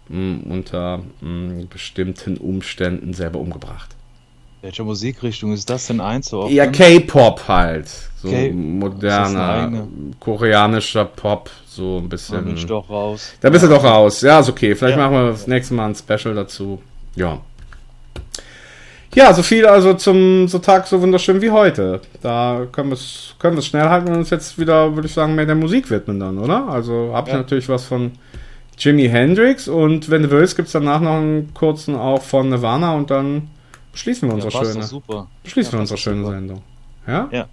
[0.09, 3.89] mh, unter mh, bestimmten Umständen selber umgebracht.
[4.61, 6.55] Welche Musikrichtung ist das denn einzuordnen?
[6.55, 7.87] Ja, K-Pop halt.
[8.21, 9.87] So K- moderner,
[10.21, 12.45] koreanischer Pop, so ein Da bisschen.
[12.45, 13.33] bin ich doch raus.
[13.41, 14.21] Da bist du doch raus.
[14.21, 14.73] Ja, ist okay.
[14.75, 15.03] Vielleicht Ja.
[15.09, 16.81] machen wir das nächste Mal ein Special dazu.
[17.15, 17.41] Ja.
[19.15, 22.01] Ja, so viel also zum so Tag so wunderschön wie heute.
[22.21, 25.35] Da können wir es können wir's schnell halten und uns jetzt wieder, würde ich sagen,
[25.35, 26.67] mehr der Musik widmen dann, oder?
[26.67, 27.39] Also habe ich Ja.
[27.41, 28.13] natürlich was von
[28.77, 32.95] Jimi Hendrix und wenn du willst, gibt es danach noch einen kurzen auch von Nirvana
[32.95, 33.49] und dann
[33.91, 34.85] beschließen wir Ja, unsere passt schöne.
[34.85, 35.27] super.
[35.43, 36.31] Beschließen Ja, wir unsere schöne super.
[36.31, 36.61] Sendung.
[37.05, 37.29] Ja?
[37.31, 37.47] Ja.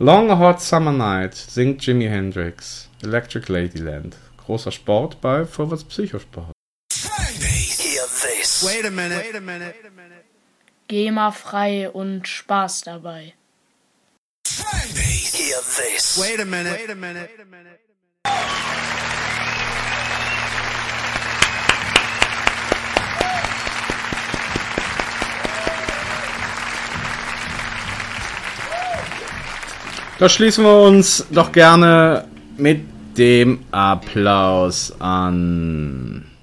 [0.00, 2.88] Long Hot Summer Night singt Jimi Hendrix.
[3.02, 6.52] Electric Ladyland großer Sport bei Vorwärts Psychosport.
[10.88, 13.34] GEMA-frei und Spaß dabei.
[30.18, 32.86] Da schließen wir uns doch gerne mit
[33.18, 36.33] dem Applaus an.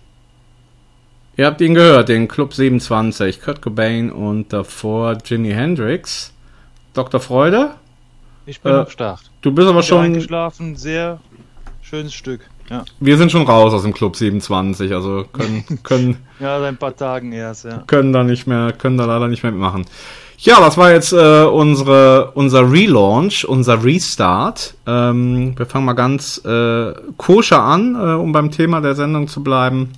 [1.37, 6.33] Ihr habt ihn gehört, den Club 27, Kurt Cobain und davor Jimi Hendrix.
[6.93, 7.19] Dr.
[7.19, 7.71] Freude?
[8.45, 9.21] Ich bin Äh, am Start.
[9.41, 10.01] Du bist aber Wieder schon.
[10.01, 11.19] eingeschlafen, sehr
[11.81, 12.41] schönes Stück.
[12.69, 16.77] Ja, Wir sind schon raus aus dem Club 27, also können, können, ja seit ein
[16.77, 17.83] paar Tagen erst, ja.
[17.87, 19.85] können da nicht mehr, können da leider nicht mehr mitmachen.
[20.37, 24.73] Ja, das war jetzt äh, unsere, unser Relaunch, unser Restart.
[24.87, 29.43] Ähm, wir fangen mal ganz äh, koscher an, äh, um beim Thema der Sendung zu
[29.43, 29.91] bleiben.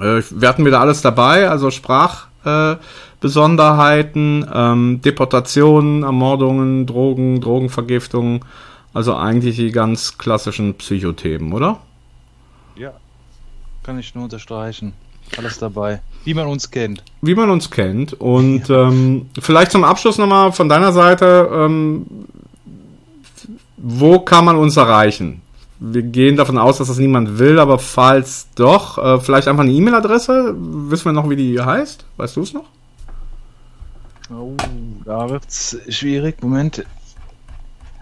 [0.00, 8.40] Äh, wir hatten wieder alles dabei, also Sprachbesonderheiten, äh, ähm, Deportationen, Ermordungen, Drogen, Drogenvergiftungen.
[8.94, 11.80] Also eigentlich die ganz klassischen Psychothemen, oder?
[12.76, 12.92] Ja,
[13.82, 14.94] kann ich nur unterstreichen.
[15.36, 16.00] Alles dabei.
[16.24, 17.02] Wie man uns kennt.
[17.20, 18.14] wie man uns kennt.
[18.14, 22.06] Und ähm, vielleicht zum Abschluss nochmal von deiner Seite, ähm,
[23.76, 25.42] wo kann man uns erreichen?
[25.78, 29.72] Wir gehen davon aus, dass das niemand will, aber falls doch, äh, vielleicht einfach eine
[29.72, 30.54] E-Mail-Adresse.
[30.56, 32.06] Wissen wir noch, wie die heißt?
[32.16, 32.64] Weißt du es noch?
[34.30, 34.52] Oh,
[35.04, 36.42] da wird's schwierig.
[36.42, 36.84] Moment.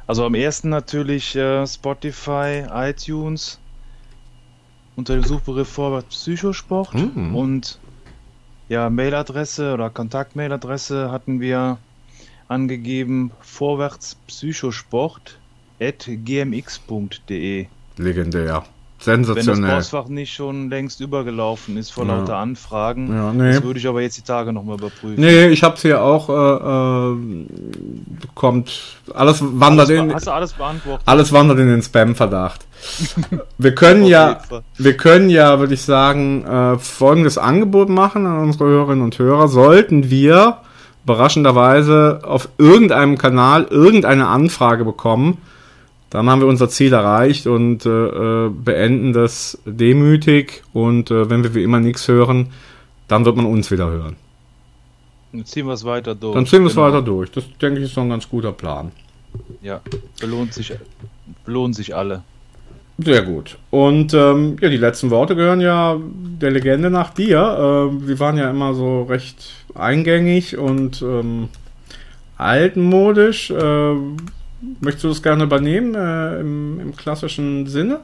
[0.07, 3.59] Also am ersten natürlich äh, Spotify, iTunes
[4.97, 7.35] unter dem Suchbegriff Vorwärts Psychosport Mhm.
[7.35, 7.79] und
[8.69, 11.79] ja, Mailadresse oder Kontaktmailadresse hatten wir
[12.49, 15.39] angegeben vorwärts Psychosport
[15.93, 17.67] gmx.de.
[17.97, 18.65] Legendär.
[19.07, 19.75] Wenn das Sensationell.
[19.77, 22.17] Postfach nicht schon längst übergelaufen ist vor Ja.
[22.17, 23.53] lauter Anfragen, Ja, nee.
[23.53, 25.17] das würde ich aber jetzt die Tage nochmal überprüfen.
[25.21, 27.17] Nee, ich hab's hier auch, äh, äh,
[28.35, 31.03] kommt, alles wandert Alles, in, hast du alles beantwortet?
[31.07, 32.65] Alles wandert in den Spam-Verdacht.
[33.59, 34.41] Wir können ja,
[34.79, 39.49] wir können ja, würde ich sagen, äh, folgendes Angebot machen an unsere Hörerinnen und Hörer.
[39.49, 40.59] Sollten wir
[41.05, 45.39] überraschenderweise auf irgendeinem Kanal irgendeine Anfrage bekommen,
[46.15, 47.91] dann haben wir unser Ziel erreicht und äh,
[48.47, 50.63] äh, beenden das demütig.
[50.73, 52.53] Und äh, wenn wir wie immer nichts hören,
[53.09, 54.15] dann wird man uns wieder hören.
[55.33, 56.37] Dann ziehen wir es weiter durch.
[56.37, 56.87] Dann ziehen wir es Genau.
[56.87, 57.33] weiter durch.
[57.33, 58.93] Das denke ich ist doch ein ganz guter Plan.
[59.61, 59.81] Ja,
[60.21, 60.73] belohnt sich,
[61.45, 62.23] belohnt sich alle.
[62.99, 63.59] Sehr gut.
[63.71, 67.89] Und ähm, ja, die letzten Worte gehören ja der Legende nach dir.
[67.91, 71.49] Ähm, wir waren ja immer so recht eingängig und ähm,
[72.37, 73.53] altmodisch.
[73.61, 74.17] Ähm,
[74.81, 78.01] möchtest du das gerne übernehmen äh, im, im klassischen Sinne?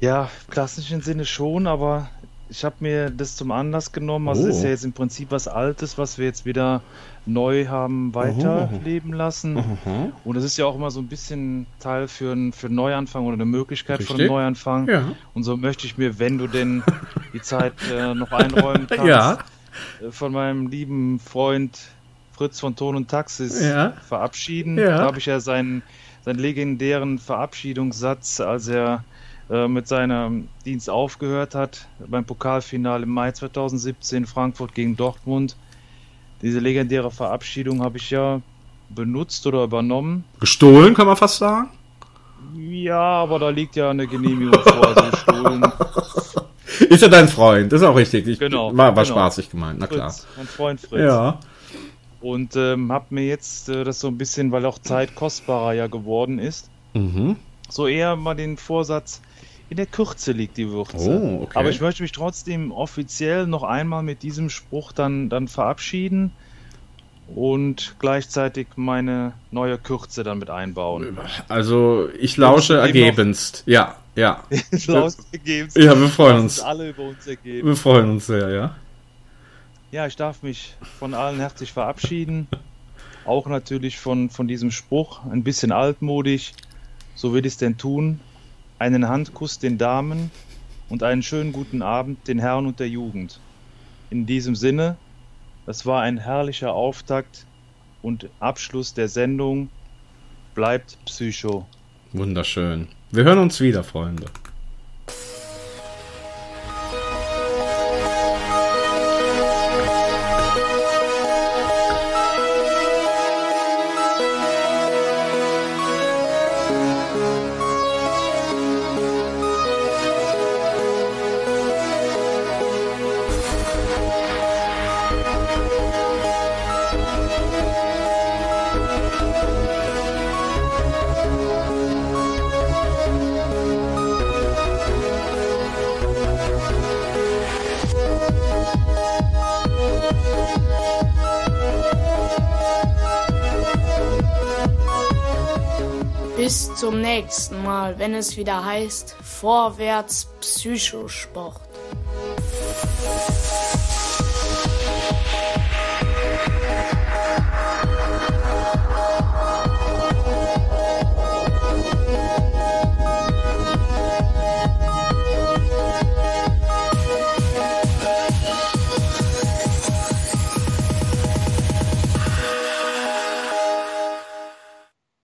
[0.00, 2.08] Ja, im klassischen Sinne schon, aber
[2.48, 4.28] ich habe mir das zum Anlass genommen.
[4.28, 4.64] Also es ist Oh.
[4.64, 6.80] ja jetzt im Prinzip was Altes, was wir jetzt wieder
[7.26, 9.54] neu haben weiterleben lassen.
[9.54, 10.12] Mhm.
[10.24, 13.24] Und es ist ja auch immer so ein bisschen Teil für, ein, für einen Neuanfang
[13.26, 14.30] oder eine Möglichkeit von einem Richtig.
[14.30, 14.88] Neuanfang.
[14.88, 15.04] Ja.
[15.34, 16.82] Und so möchte ich mir, wenn du denn
[17.34, 19.38] die Zeit äh, noch einräumen kannst, Ja.
[20.02, 21.78] äh, von meinem lieben Freund
[22.40, 23.92] Fritz von Ton und Taxis Ja.
[24.08, 24.78] verabschieden.
[24.78, 24.96] Ja.
[24.96, 25.82] Da habe ich ja seinen,
[26.24, 29.04] seinen legendären Verabschiedungssatz, als er
[29.50, 35.54] äh, mit seinem Dienst aufgehört hat beim Pokalfinale im Mai 2017 Frankfurt gegen Dortmund.
[36.40, 38.40] Diese legendäre Verabschiedung habe ich ja
[38.88, 40.24] benutzt oder übernommen.
[40.40, 41.68] Gestohlen, kann man fast sagen.
[42.56, 45.62] Ja, aber da liegt ja eine Genehmigung vor, also gestohlen.
[46.88, 48.26] Ist ja dein Freund, ist auch richtig.
[48.26, 49.16] Ich, Genau, War, war genau.
[49.16, 50.08] spaßig gemeint, na klar.
[50.10, 51.00] Fritz, mein Freund Fritz.
[51.02, 51.38] Ja.
[52.20, 55.86] Und ähm, habe mir jetzt äh, das so ein bisschen, weil auch Zeit kostbarer ja
[55.86, 57.36] geworden ist, Mhm.
[57.68, 59.22] so eher mal den Vorsatz,
[59.70, 60.96] in der Kürze liegt die Würze.
[61.08, 61.58] Oh, okay.
[61.58, 66.32] Aber ich möchte mich trotzdem offiziell noch einmal mit diesem Spruch dann, dann verabschieden
[67.34, 71.16] und gleichzeitig meine neue Kürze dann mit einbauen.
[71.48, 73.62] Also, ich lausche ergebenst.
[73.66, 74.42] Ja, ja.
[74.88, 75.74] Laus ergeben's.
[75.76, 76.60] Ja, wir freuen uns.
[76.60, 77.68] alle über uns ergeben.
[77.68, 78.74] Wir freuen uns sehr, ja.
[79.92, 82.46] Ja, ich darf mich von allen herzlich verabschieden.
[83.24, 86.52] Auch natürlich von, von diesem Spruch, ein bisschen altmodisch.
[87.16, 88.20] So will ich es denn tun.
[88.78, 90.30] Einen Handkuss den Damen
[90.88, 93.40] und einen schönen guten Abend den Herren und der Jugend.
[94.10, 94.96] In diesem Sinne,
[95.66, 97.44] das war ein herrlicher Auftakt
[98.00, 99.70] und Abschluss der Sendung.
[100.54, 101.66] Bleibt Psycho.
[102.12, 102.86] Wunderschön.
[103.10, 104.26] Wir hören uns wieder, Freunde.
[147.90, 151.60] Mal, wenn es wieder heißt Vorwärts Psychosport.